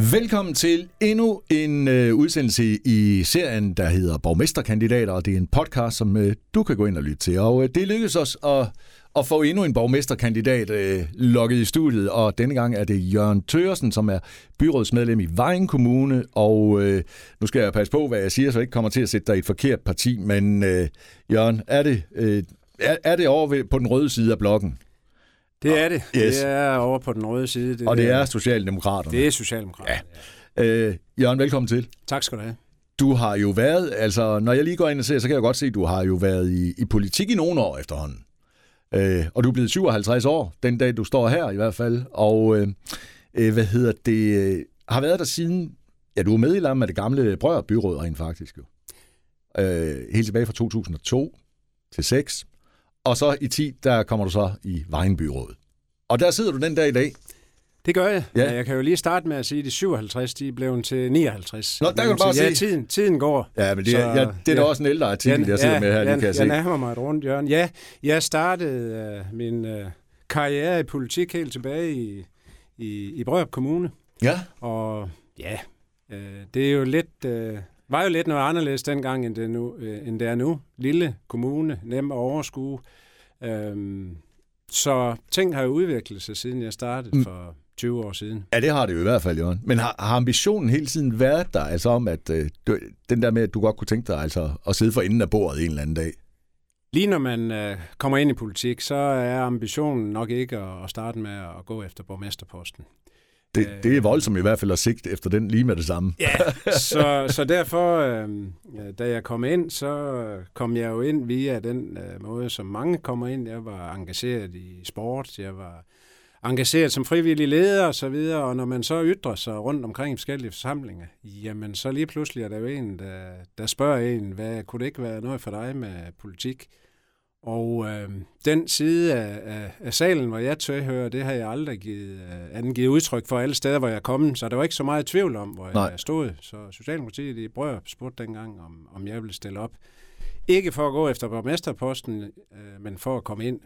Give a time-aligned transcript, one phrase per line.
[0.00, 5.46] Velkommen til endnu en øh, udsendelse i serien, der hedder Borgmesterkandidater, og det er en
[5.46, 7.38] podcast, som øh, du kan gå ind og lytte til.
[7.38, 8.66] Og øh, det lykkedes os at,
[9.16, 13.42] at få endnu en borgmesterkandidat øh, lukket i studiet, og denne gang er det Jørgen
[13.42, 14.18] Tørsen, som er
[14.58, 17.02] byrådsmedlem i Vejen Kommune, og øh,
[17.40, 19.26] nu skal jeg passe på, hvad jeg siger, så jeg ikke kommer til at sætte
[19.26, 20.88] dig i et forkert parti, men øh,
[21.32, 22.42] Jørgen, er det, øh,
[22.78, 24.78] er, er det over ved, på den røde side af blokken?
[25.62, 26.02] Det er det.
[26.16, 26.36] Yes.
[26.36, 27.78] Det er over på den røde side.
[27.78, 29.16] Det Og det der- er Socialdemokraterne.
[29.18, 30.00] Det er Socialdemokraterne.
[30.56, 30.64] Ja.
[30.64, 31.88] Øh, Jørgen, velkommen til.
[32.06, 32.56] Tak skal du have.
[32.98, 35.40] Du har jo været, altså når jeg lige går ind og ser, så kan jeg
[35.42, 38.24] godt se, at du har jo været i, i politik i nogle år efterhånden.
[38.94, 42.02] Øh, og du er blevet 57 år, den dag du står her i hvert fald.
[42.12, 42.68] Og øh,
[43.34, 45.72] øh, hvad hedder det, øh, har været der siden,
[46.16, 48.62] ja du er medlem af det gamle Brøger Byråd rent faktisk jo.
[49.62, 51.36] Øh, helt tilbage fra 2002
[51.94, 52.46] til 6.
[53.10, 55.56] Og så i 10, der kommer du så i Vejenbyrådet.
[56.08, 57.12] Og der sidder du den dag i dag.
[57.86, 58.24] Det gør jeg.
[58.36, 58.42] Ja.
[58.42, 58.54] Ja.
[58.54, 61.80] Jeg kan jo lige starte med at sige, at de 57, de blevet til 59.
[61.80, 62.54] Nå, der kan du bare ja, se.
[62.54, 63.48] tiden, tiden går.
[63.56, 64.68] Ja, men det, Så, er, ja, det er da ja.
[64.68, 66.42] også en ældre artikel, jeg sidder med her, lige kan jeg se.
[66.42, 67.48] jeg nærmer mig et rundt hjørne.
[67.48, 67.68] Ja,
[68.02, 69.86] jeg startede uh, min uh,
[70.28, 72.24] karriere i politik helt tilbage i,
[72.78, 73.90] i, i Brørup Kommune.
[74.22, 75.58] Ja, Og ja,
[76.12, 76.18] øh,
[76.54, 80.08] det er jo lidt, øh, var jo lidt noget anderledes dengang, end det, nu, øh,
[80.08, 80.60] end det er nu.
[80.76, 82.78] Lille kommune, nem at overskue.
[83.44, 84.16] Øhm,
[84.70, 87.24] så ting har jo udviklet sig, siden jeg startede Mm.
[87.24, 88.44] for 20 år siden.
[88.52, 89.60] Ja, det har det jo i hvert fald, Jørgen.
[89.64, 92.50] Men har, har ambitionen hele tiden været der, altså om, at øh,
[93.10, 95.30] den der med, at du godt kunne tænke dig altså, at sidde for enden af
[95.30, 96.12] bordet en eller anden dag?
[96.92, 100.90] Lige når man øh, kommer ind i politik, så er ambitionen nok ikke at, at
[100.90, 102.84] starte med at gå efter borgmesterposten.
[103.54, 103.82] Det, Øh.
[103.82, 106.12] det er voldsomt i hvert fald at sigte efter den lige med det samme.
[106.20, 106.32] Ja,
[106.72, 108.28] så, så derfor, øh,
[108.98, 110.14] da jeg kom ind, så
[110.54, 113.48] kom jeg jo ind via den øh, måde, som mange kommer ind.
[113.48, 115.84] Jeg var engageret i sport, jeg var
[116.44, 120.12] engageret som frivillig leder og så videre, og når man så ytrer sig rundt omkring
[120.12, 124.30] i forskellige forsamlinger, jamen så lige pludselig er der jo en, der, der spørger en,
[124.32, 126.66] hvad kunne det ikke være noget for dig med politik?
[127.42, 128.10] Og øh,
[128.44, 132.58] den side af, af, af salen, hvor jeg tilhører, det har jeg aldrig givet, øh,
[132.58, 134.38] angivet udtryk for alle steder, hvor jeg er kommet.
[134.38, 135.82] Så der var ikke så meget tvivl om, hvor Nej.
[135.82, 136.30] jeg stod.
[136.40, 139.70] Så Socialdemokratiet i Brørup spurgte dengang, om, om jeg ville stille op.
[140.48, 143.60] Ikke for at gå efter borgmesterposten, øh, men for at komme ind.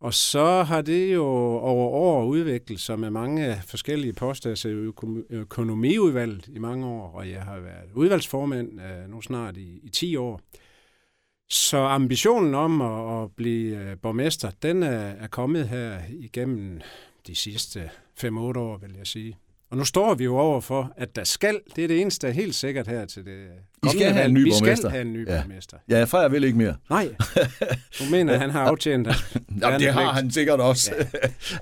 [0.00, 1.24] Og så har det jo
[1.58, 4.92] over år udviklet sig med mange forskellige poster, altså
[5.30, 10.16] økonomiudvalget i mange år, og jeg har været udvalgsformand øh, nu snart i, i 10
[10.16, 10.40] år.
[11.48, 16.80] Så ambitionen om at, at blive øh, borgmester, den er, er kommet her igennem
[17.26, 17.90] de sidste
[18.24, 19.36] 5-8 år, vil jeg sige.
[19.76, 22.32] Og nu står vi jo over for, at der skal, det er det eneste, der
[22.32, 23.44] er helt sikkert her til det
[23.86, 24.76] I skal have en ny vi borgmester.
[24.76, 25.40] skal have en ny Ja.
[25.40, 25.76] borgmester.
[25.88, 26.74] Ja, Freja vil ikke mere.
[26.90, 27.08] Nej,
[27.98, 29.14] du mener, at han har aftjent det.
[29.62, 30.92] Jamen, det har han sikkert også.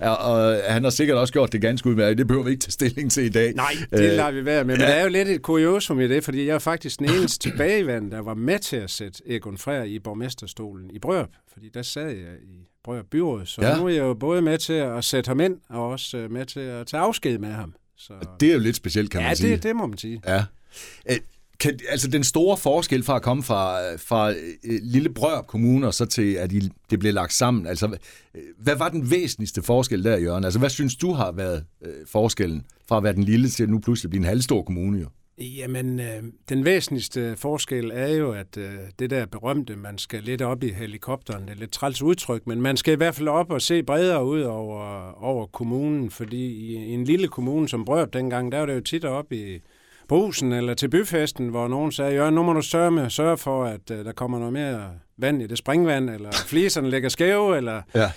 [0.01, 0.11] Ja.
[0.31, 2.19] og han har sikkert også gjort det ganske udmærket.
[2.19, 3.53] Det behøver vi ikke tage stilling til i dag.
[3.55, 4.75] Nej, det Øh, lader vi være med.
[4.75, 7.51] Men der er jo lidt et kuriosum i det, fordi jeg er faktisk den eneste
[7.51, 11.29] tilbagevand, der var med til at sætte Egon Frær i borgmesterstolen i Brørup.
[11.53, 13.69] Fordi der sad jeg i Brørup Byråd, så Ja.
[13.69, 13.77] ja.
[13.79, 16.47] nu er jeg jo både med til at sætte ham ind, og også øh, med
[16.47, 17.75] til at tage afsked med ham.
[17.97, 19.53] Så, Det er jo lidt specielt, kan man ja, sige.
[19.53, 20.21] det, det må man sige.
[20.27, 20.45] Ja.
[21.11, 21.17] Øh,
[21.61, 25.95] Kan, altså den store forskel fra at komme fra, fra øh, lille Brørup Kommune og
[25.95, 27.67] så til, at I, det blev lagt sammen.
[27.67, 27.97] Altså,
[28.35, 30.45] øh, hvad var den væsentligste forskel der, Jørgen?
[30.45, 33.69] Altså, hvad synes du har været øh, forskellen fra at være den lille til at
[33.69, 34.99] nu pludselig blive en halvstor kommune?
[35.01, 35.07] Jo?
[35.39, 40.43] Jamen, øh, den væsentligste forskel er jo, at øh, det der berømte, man skal lidt
[40.43, 43.51] op i helikopteren, det er lidt træls udtryk, men man skal i hvert fald op
[43.51, 48.13] og se bredere ud over, over kommunen, fordi i, i en lille kommune som Brørup
[48.13, 49.61] dengang, der var det jo tit op i
[50.09, 53.65] brusen eller til byfesten, hvor nogen sagde, Jørgen, nu må du sørge, med, sørge for,
[53.65, 57.83] at øh, der kommer noget mere vand i det springvand, eller fliserne ligger skæve, eller
[57.95, 58.11] Ja.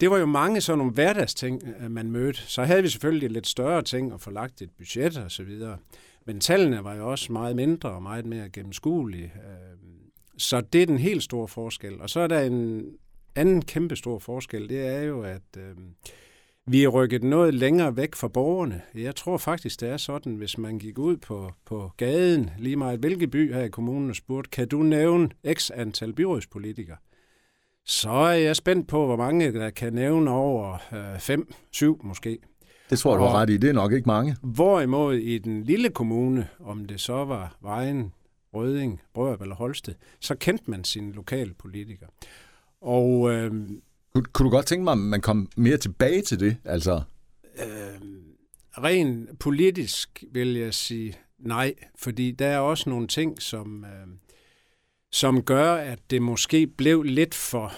[0.00, 2.40] det var jo mange sådan nogle hverdagsting, øh, man mødte.
[2.46, 5.76] Så havde vi selvfølgelig lidt større ting at få lagt et budget og så videre.
[6.26, 9.32] Men tallene var jo også meget mindre og meget mere gennemskuelige.
[9.34, 12.00] Øhm, så det er den helt store forskel.
[12.00, 12.84] Og så er der en
[13.36, 15.76] anden kæmpe stor forskel, det er jo, at øh,
[16.66, 18.82] vi er rykket noget længere væk fra borgerne.
[18.94, 23.00] Jeg tror faktisk, det er sådan, hvis man gik ud på, på gaden, lige meget
[23.00, 26.96] hvilken by her i kommunen og spurgte, kan du nævne x antal byrådspolitikere?
[27.84, 32.38] Så er jeg spændt på, hvor mange der kan nævne over øh, 5, 7 måske.
[32.90, 33.56] Det tror du har ret i.
[33.56, 34.36] Det er nok ikke mange.
[34.42, 38.12] Hvorimod i den lille kommune, om det så var Vejen,
[38.54, 42.08] Røding, Brørup eller Holsted, så kendte man sine lokale politikere.
[42.80, 43.50] Og, øh,
[44.14, 46.56] kunne, kunne du godt tænke mig, at man kom mere tilbage til det?
[46.64, 47.02] Altså?
[47.58, 48.00] Øh,
[48.78, 54.06] rent politisk vil jeg sige nej, fordi der er også nogle ting, som, øh,
[55.12, 57.72] som gør, at det måske blev lidt for,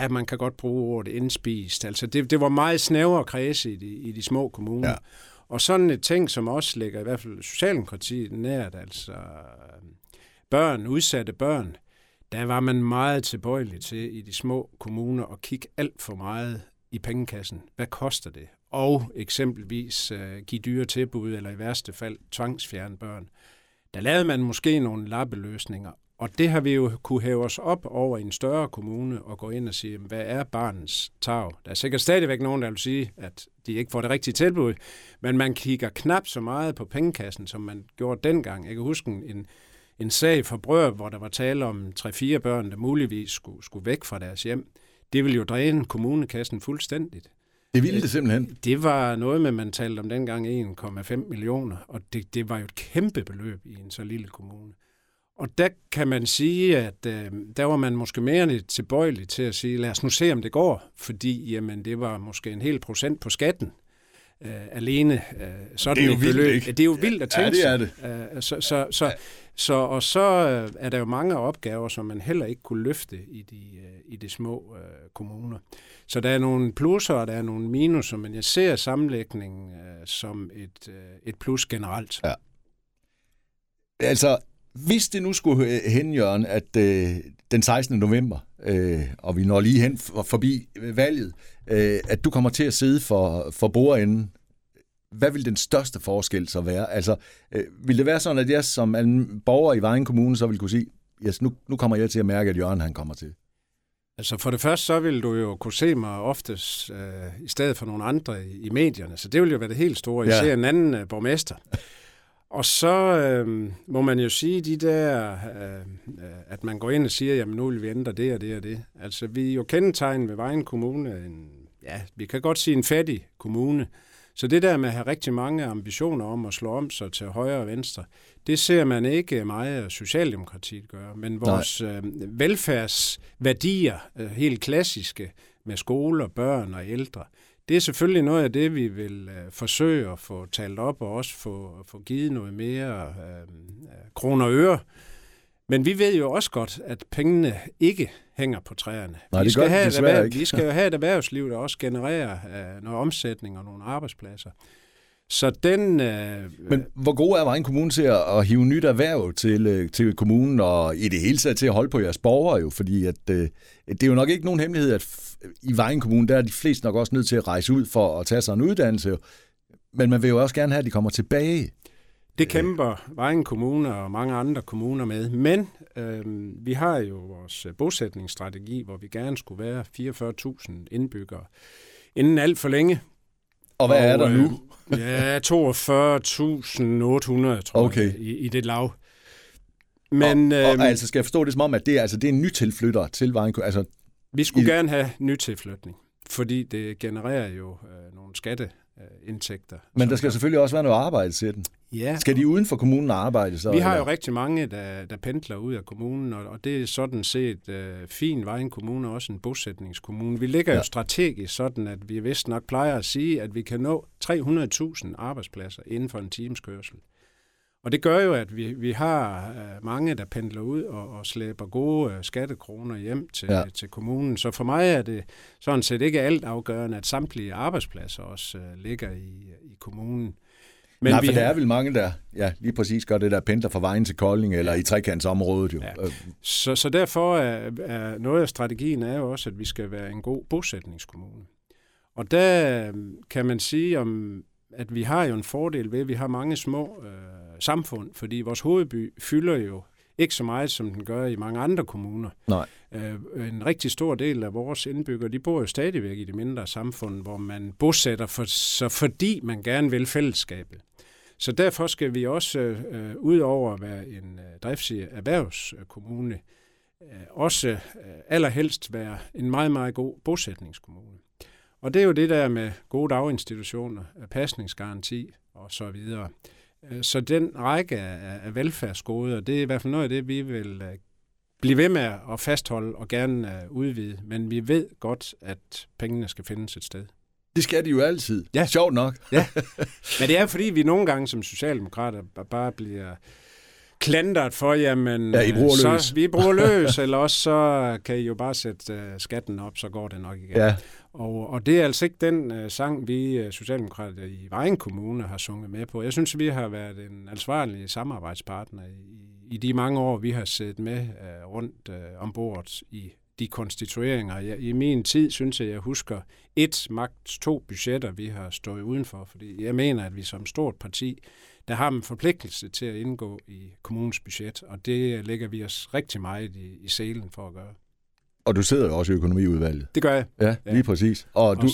[0.00, 1.84] ja, man kan godt bruge ordet indspist.
[1.84, 4.88] Altså det, det var meget snævre kredse i de, i de små kommuner.
[4.88, 4.96] Ja.
[5.48, 9.12] Og sådan et ting, som også ligger i hvert fald Socialdemokratiet nært, altså
[10.50, 11.76] børn, udsatte børn,
[12.32, 16.62] der var man meget tilbøjelig til i de små kommuner at kigge alt for meget
[16.90, 17.62] i pengekassen.
[17.76, 18.48] Hvad koster det?
[18.70, 23.28] Og eksempelvis uh, give dyre tilbud, eller i værste fald tvangsfjerne børn.
[23.94, 27.86] Der lavede man måske nogle lappeløsninger, og det har vi jo kunne hæve os op
[27.86, 31.50] over i en større kommune og gå ind og sige, hvad er barnets tag?
[31.64, 34.74] Der er sikkert stadigvæk nogen, der vil sige, at de ikke får det rigtige tilbud,
[35.20, 38.66] men man kigger knap så meget på pengekassen, som man gjorde dengang.
[38.66, 39.46] Jeg kan huske en,
[39.98, 43.86] en sag for Brød, hvor der var tale om 3-4 børn, der muligvis skulle, skulle
[43.86, 44.66] væk fra deres hjem.
[45.12, 47.30] Det ville jo dræne kommunekassen fuldstændigt.
[47.74, 48.56] Det ville det simpelthen?
[48.64, 50.46] Det var noget med, man talte om dengang
[50.80, 54.72] 1,5 millioner, og det, det var jo et kæmpe beløb i en så lille kommune.
[55.38, 59.42] Og der kan man sige, at øh, der var man måske mere lidt tilbøjelig til
[59.42, 62.62] at sige, lad os nu se, om det går, fordi jamen, det var måske en
[62.62, 63.72] hel procent på skatten
[64.40, 65.14] øh, alene.
[65.14, 66.54] Øh, sådan det er jo vildt, beløb.
[66.54, 66.72] ikke?
[66.72, 68.34] Det er jo vildt at tænke ja, det er det.
[68.34, 69.14] Øh, så, så, så,
[69.54, 73.18] så, og så øh, er der jo mange opgaver, som man heller ikke kunne løfte
[73.28, 75.58] i de, øh, i de små øh, kommuner.
[76.06, 80.06] Så der er nogle plusser, og der er nogle minuser, men jeg ser sammenlægningen øh,
[80.06, 82.20] som et, øh, et plus generelt.
[82.24, 82.34] Ja.
[84.00, 84.38] Altså,
[84.74, 87.16] hvis det nu skulle hen, Jørgen, at øh,
[87.50, 87.98] den 16.
[87.98, 91.32] november, øh, og vi når lige hen for, forbi valget,
[91.66, 94.30] øh, at du kommer til at sidde for, for bordenden,
[95.10, 96.92] hvad vil den største forskel så være?
[96.92, 97.16] Altså,
[97.52, 100.58] øh, vil det være sådan, at jeg som en borger i Vejen Kommune så vil
[100.58, 100.86] kunne sige,
[101.26, 103.34] yes, nu, nu kommer jeg til at mærke, at Jørgen han kommer til?
[104.18, 107.76] Altså for det første, så vil du jo kunne se mig oftest øh, i stedet
[107.76, 110.26] for nogle andre i, i medierne, så det vil jo være det helt store.
[110.26, 110.40] Jeg ja.
[110.40, 111.54] ser en anden øh, borgmester.
[112.54, 115.84] Og så øh, må man jo sige de der, øh,
[116.48, 118.62] at man går ind og siger, jamen nu vil vi ændre det og det og
[118.62, 118.84] det.
[119.00, 121.48] Altså vi er jo kendetegnet ved Vejen Kommune, en,
[121.82, 123.86] ja, vi kan godt sige en fattig kommune.
[124.34, 127.26] Så det der med at have rigtig mange ambitioner om at slå om sig til
[127.26, 128.04] højre og venstre,
[128.46, 131.16] det ser man ikke meget af Socialdemokratiet gøre.
[131.16, 132.02] Men vores øh,
[132.38, 135.32] velfærdsværdier, øh, helt klassiske,
[135.64, 137.24] med skoler, børn og ældre,
[137.68, 141.12] det er selvfølgelig noget af det, vi vil øh, forsøge at få talt op og
[141.12, 143.48] også få, få givet noget mere øh,
[144.14, 144.78] kroner og øre.
[145.68, 149.18] Men vi ved jo også godt, at pengene ikke hænger på træerne.
[149.32, 152.32] Nej, vi, skal have et erhverv, vi skal jo have et erhvervsliv, der også genererer
[152.32, 154.50] øh, noget omsætning og nogle arbejdspladser.
[155.34, 156.00] Så den...
[156.00, 159.90] Øh, Men hvor god er Vejen Kommune til at, at hive nyt erhverv til, øh,
[159.90, 162.70] til kommunen, og i det hele taget til at holde på jeres borgere jo?
[162.70, 163.48] Fordi at, øh,
[163.88, 166.86] det er jo nok ikke nogen hemmelighed, at i Vejen Kommune, der er de fleste
[166.86, 169.18] nok også nødt til at rejse ud for at tage sig en uddannelse.
[169.92, 171.70] Men man vil jo også gerne have, at de kommer tilbage.
[172.38, 175.30] Det kæmper Vejen Kommune og mange andre kommuner med.
[175.30, 176.22] Men øh,
[176.66, 181.44] vi har jo vores bosætningsstrategi, hvor vi gerne skulle være 44.000 indbyggere
[182.16, 183.00] inden alt for længe.
[183.78, 184.60] Og hvad og, er der nu?
[184.90, 185.42] Ja, 42.800,
[187.62, 188.02] tror okay.
[188.02, 188.94] jeg, i, i det lav.
[190.10, 192.28] Men, og, og, øh, altså skal jeg forstå det som om, at det, altså, det
[192.28, 193.84] er en nytilflytter til Vejen altså,
[194.32, 194.70] Vi skulle i...
[194.70, 195.96] gerne have nytilflytning,
[196.30, 198.70] fordi det genererer jo øh, nogle skatte
[199.26, 199.78] indtægter.
[199.94, 201.64] Men der skal selvfølgelig også være noget arbejde til den.
[201.92, 202.16] Ja.
[202.16, 203.72] Skal de uden for kommunen arbejde så?
[203.72, 204.04] Vi har eller?
[204.04, 207.68] jo rigtig mange, der, der pendler ud af kommunen, og, og det er sådan set
[207.68, 210.40] uh, fin vej en kommune, også en bosætningskommune.
[210.40, 210.78] Vi ligger ja.
[210.78, 215.14] jo strategisk sådan, at vi vist nok plejer at sige, at vi kan nå 300.000
[215.18, 216.96] arbejdspladser inden for en times kørsel.
[217.84, 221.26] Og det gør jo, at vi, vi har uh, mange, der pendler ud og, og
[221.26, 223.62] slæber gode uh, skattekroner hjem til, ja.
[223.74, 224.36] til kommunen.
[224.36, 225.24] Så for mig er det
[225.60, 230.34] sådan set ikke alt afgørende, at samtlige arbejdspladser også uh, ligger i, i kommunen.
[231.00, 233.40] Men Nej, for vi der er vel mange, der ja, lige præcis gør det der
[233.40, 235.74] pendler fra vejen til Kolding eller i trekantsområdet.
[235.74, 235.80] Jo.
[235.82, 235.92] Ja.
[236.42, 240.10] Så, så derfor er, er noget af strategien er jo også, at vi skal være
[240.10, 241.44] en god bosætningskommune.
[242.16, 242.92] Og der
[243.30, 244.42] kan man sige, om,
[244.76, 247.10] at vi har jo en fordel ved, at vi har mange små øh,
[247.60, 249.82] samfund, fordi vores hovedby fylder jo
[250.18, 252.30] ikke så meget, som den gør i mange andre kommuner.
[252.48, 252.66] Nej.
[252.92, 253.14] Øh,
[253.48, 257.22] en rigtig stor del af vores indbyggere, de bor jo stadigvæk i de mindre samfund,
[257.22, 260.80] hvor man bosætter, for, så fordi man gerne vil fællesskabet.
[261.38, 266.38] Så derfor skal vi også, øh, ud over at være en øh, driftsig erhvervskommune,
[267.02, 267.78] øh, også øh,
[268.28, 271.18] allerhelst være en meget, meget god bosætningskommune.
[271.84, 276.28] Og det er jo det der med gode daginstitutioner, pasningsgaranti og så videre.
[276.90, 280.42] Øh, så den række af, velfærdsgoder, det er i hvert fald noget af det, vi
[280.42, 280.98] vil øh,
[281.62, 286.44] blive ved med at fastholde og gerne udvide, men vi ved godt, at pengene skal
[286.44, 287.04] findes et sted.
[287.56, 288.44] Det skal de jo altid.
[288.54, 288.66] Ja.
[288.66, 289.14] Sjovt nok.
[289.32, 289.46] Ja,
[290.20, 293.14] men det er fordi, vi nogle gange som socialdemokrater bare bliver
[293.98, 296.14] klandret for, jamen, ja, I bruger så, løs.
[296.14, 299.88] vi bruger løs, eller også så kan I jo bare sætte uh, skatten op, så
[299.88, 300.56] går det nok igen.
[300.56, 300.76] Ja.
[301.14, 305.22] Og, og det er altså ikke den øh, sang, vi øh, Socialdemokrater i Vejen Kommune
[305.22, 306.02] har sunget med på.
[306.02, 310.44] Jeg synes, vi har været en ansvarlig samarbejdspartner i, i de mange år, vi har
[310.44, 314.38] siddet med øh, rundt øh, uh, ombord i de konstitueringer.
[314.38, 316.20] Jeg, I min tid synes jeg, jeg husker
[316.56, 320.76] et, magt to budgetter, vi har stået udenfor, fordi jeg mener, at vi som stort
[320.76, 321.18] parti,
[321.68, 325.64] der har en forpligtelse til at indgå i kommunens budget, og det øh, lægger vi
[325.64, 327.74] os rigtig meget i, i selen for at gøre.
[328.44, 329.86] Og du sidder jo også i økonomiudvalget.
[329.94, 330.24] Det gør jeg.
[330.40, 330.82] Ja, lige Ja.
[330.82, 331.26] præcis.
[331.34, 331.68] Og du,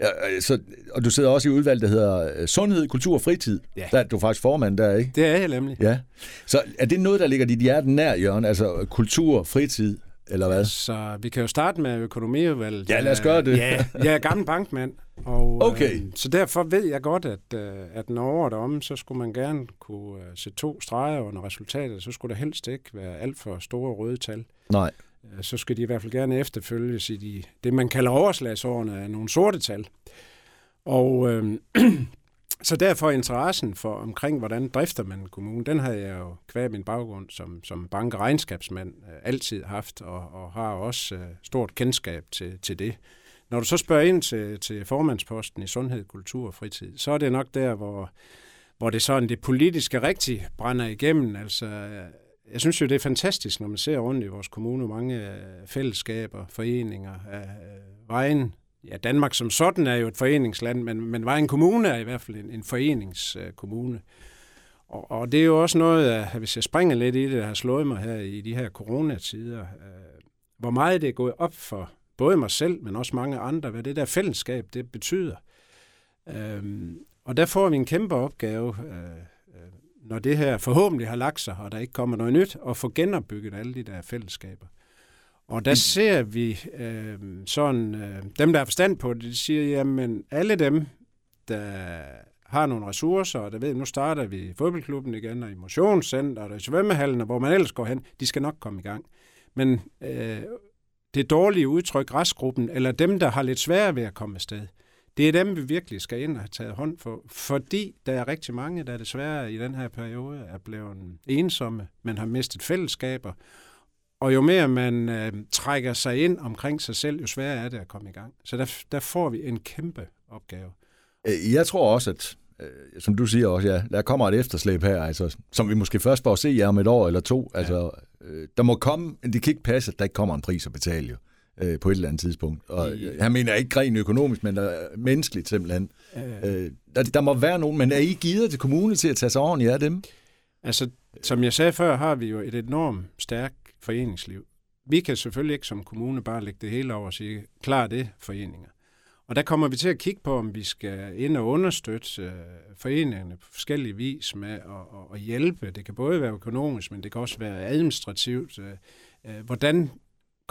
[0.00, 0.06] ja,
[0.40, 0.58] så,
[0.94, 3.60] og du sidder også i udvalget, der hedder øh, Sundhed, Kultur og Fritid.
[3.76, 3.88] Ja.
[3.92, 5.12] Der er du faktisk formand der, ikke?
[5.14, 5.76] Det er jeg nemlig.
[5.80, 5.98] Ja.
[6.46, 8.44] Så er det noget, der ligger dit hjerte nær, Jørgen?
[8.44, 9.98] Altså kultur, fritid,
[10.28, 10.64] eller hvad?
[10.64, 12.90] Så vi kan jo starte med økonomiudvalget.
[12.90, 13.56] Ja, lad os gøre det.
[13.58, 14.92] Ja, jeg er gammel bankmand,
[15.24, 15.94] og Okay.
[15.94, 19.32] øh, så derfor ved jeg godt, at, øh, at når året om, så skulle man
[19.32, 22.02] gerne kunne øh, sætte to streger under resultatet.
[22.02, 24.44] Så skulle der helst ikke være alt for store røde tal.
[24.72, 24.90] Nej.
[25.24, 29.02] Øh, så skal de i hvert fald gerne efterfølges i de, det, man kalder overslagsårene
[29.02, 29.88] af nogle sorte tal.
[30.84, 31.58] Og øh,
[32.62, 36.84] så derfor interessen for omkring, hvordan drifter man kommunen, den har jeg jo kvæg min
[36.84, 42.58] baggrund som, som bankregnskabsmand øh, altid haft, og, og har også øh, stort kendskab til,
[42.58, 42.98] til det.
[43.50, 47.18] Når du så spørger ind til, til formandsposten i Sundhed, Kultur og Fritid, så er
[47.18, 48.10] det nok der, hvor,
[48.78, 51.36] hvor det sådan det politiske rigtigt brænder igennem.
[51.36, 51.66] Altså,
[52.52, 55.66] jeg synes jo, det er fantastisk, når man ser rundt i vores kommune, mange øh,
[55.66, 58.54] fællesskaber, foreninger, øh, vejen.
[58.88, 62.20] Ja, Danmark som sådan er jo et foreningsland, men, men Vejen Kommune er i hvert
[62.20, 64.00] fald en, en foreningskommune.
[64.88, 67.46] Og, og det er jo også noget, at hvis jeg springer lidt i det, der
[67.46, 70.22] har slået mig her i de her coronatider, øh,
[70.58, 73.82] hvor meget det er gået op for både mig selv, men også mange andre, hvad
[73.82, 75.36] det der fællesskab, det betyder.
[76.28, 79.24] Øhm, og der får vi en kæmpe opgave, øh,
[80.02, 82.92] når det her forhåbentlig har lagt sig, og der ikke kommer noget nyt, at få
[82.94, 84.66] genopbygget alle de der fællesskaber.
[85.48, 89.62] Og der ser vi øh, sådan, øh, dem der har forstand på det, de siger,
[89.64, 90.86] jamen alle dem,
[91.48, 92.02] der
[92.46, 96.42] har nogle ressourcer, og der ved, nu starter vi i fodboldklubben igen, og i motionscenter,
[96.42, 99.04] og i svømmehallen, og hvor man ellers går hen, de skal nok komme i gang.
[99.54, 100.42] Men øh,
[101.14, 104.66] det dårlige udtryk, restgruppen, eller dem, der har lidt sværere ved at komme afsted,
[105.16, 108.28] det er dem, vi virkelig skal ind og have taget hånd for, fordi der er
[108.28, 113.32] rigtig mange, der desværre i den her periode er blevet ensomme, men har mistet fællesskaber,
[114.20, 117.78] og jo mere man øh, trækker sig ind omkring sig selv, jo sværere er det
[117.78, 118.34] at komme i gang.
[118.44, 120.70] Så der, der får vi en kæmpe opgave.
[121.26, 124.82] Øh, Jeg tror også, at øh, som du siger også, ja, der kommer et efterslæb
[124.82, 127.50] her, altså, som vi måske først får se jer om et år eller to.
[127.54, 127.58] Ja.
[127.58, 127.90] Altså,
[128.56, 131.08] der må komme, det kan ikke passe, at der ikke kommer en pris at betale
[131.08, 131.16] jo,
[131.58, 132.62] øh, på et eller andet tidspunkt.
[132.68, 135.90] Og øh, han mener ikke rent økonomisk, men der, menneskeligt simpelthen.
[136.16, 139.30] Øh, der, der må være nogen, men er I givet til kommunen til at tage
[139.30, 140.02] sig ordentligt af dem?
[140.62, 140.90] Altså,
[141.22, 144.46] som jeg sagde før, har vi jo et enormt stærkt foreningsliv.
[144.86, 148.08] Vi kan selvfølgelig ikke som kommune bare lægge det hele over og sige, klar det,
[148.18, 148.68] foreninger.
[149.28, 152.32] Og der kommer vi til at kigge på, om vi skal ind og understøtte øh,
[152.76, 155.70] foreningerne på forskellige vis med at, at, at hjælpe.
[155.70, 158.58] Det kan både være økonomisk, men det kan også være administrativt.
[158.58, 158.72] Øh,
[159.26, 159.90] øh, hvordan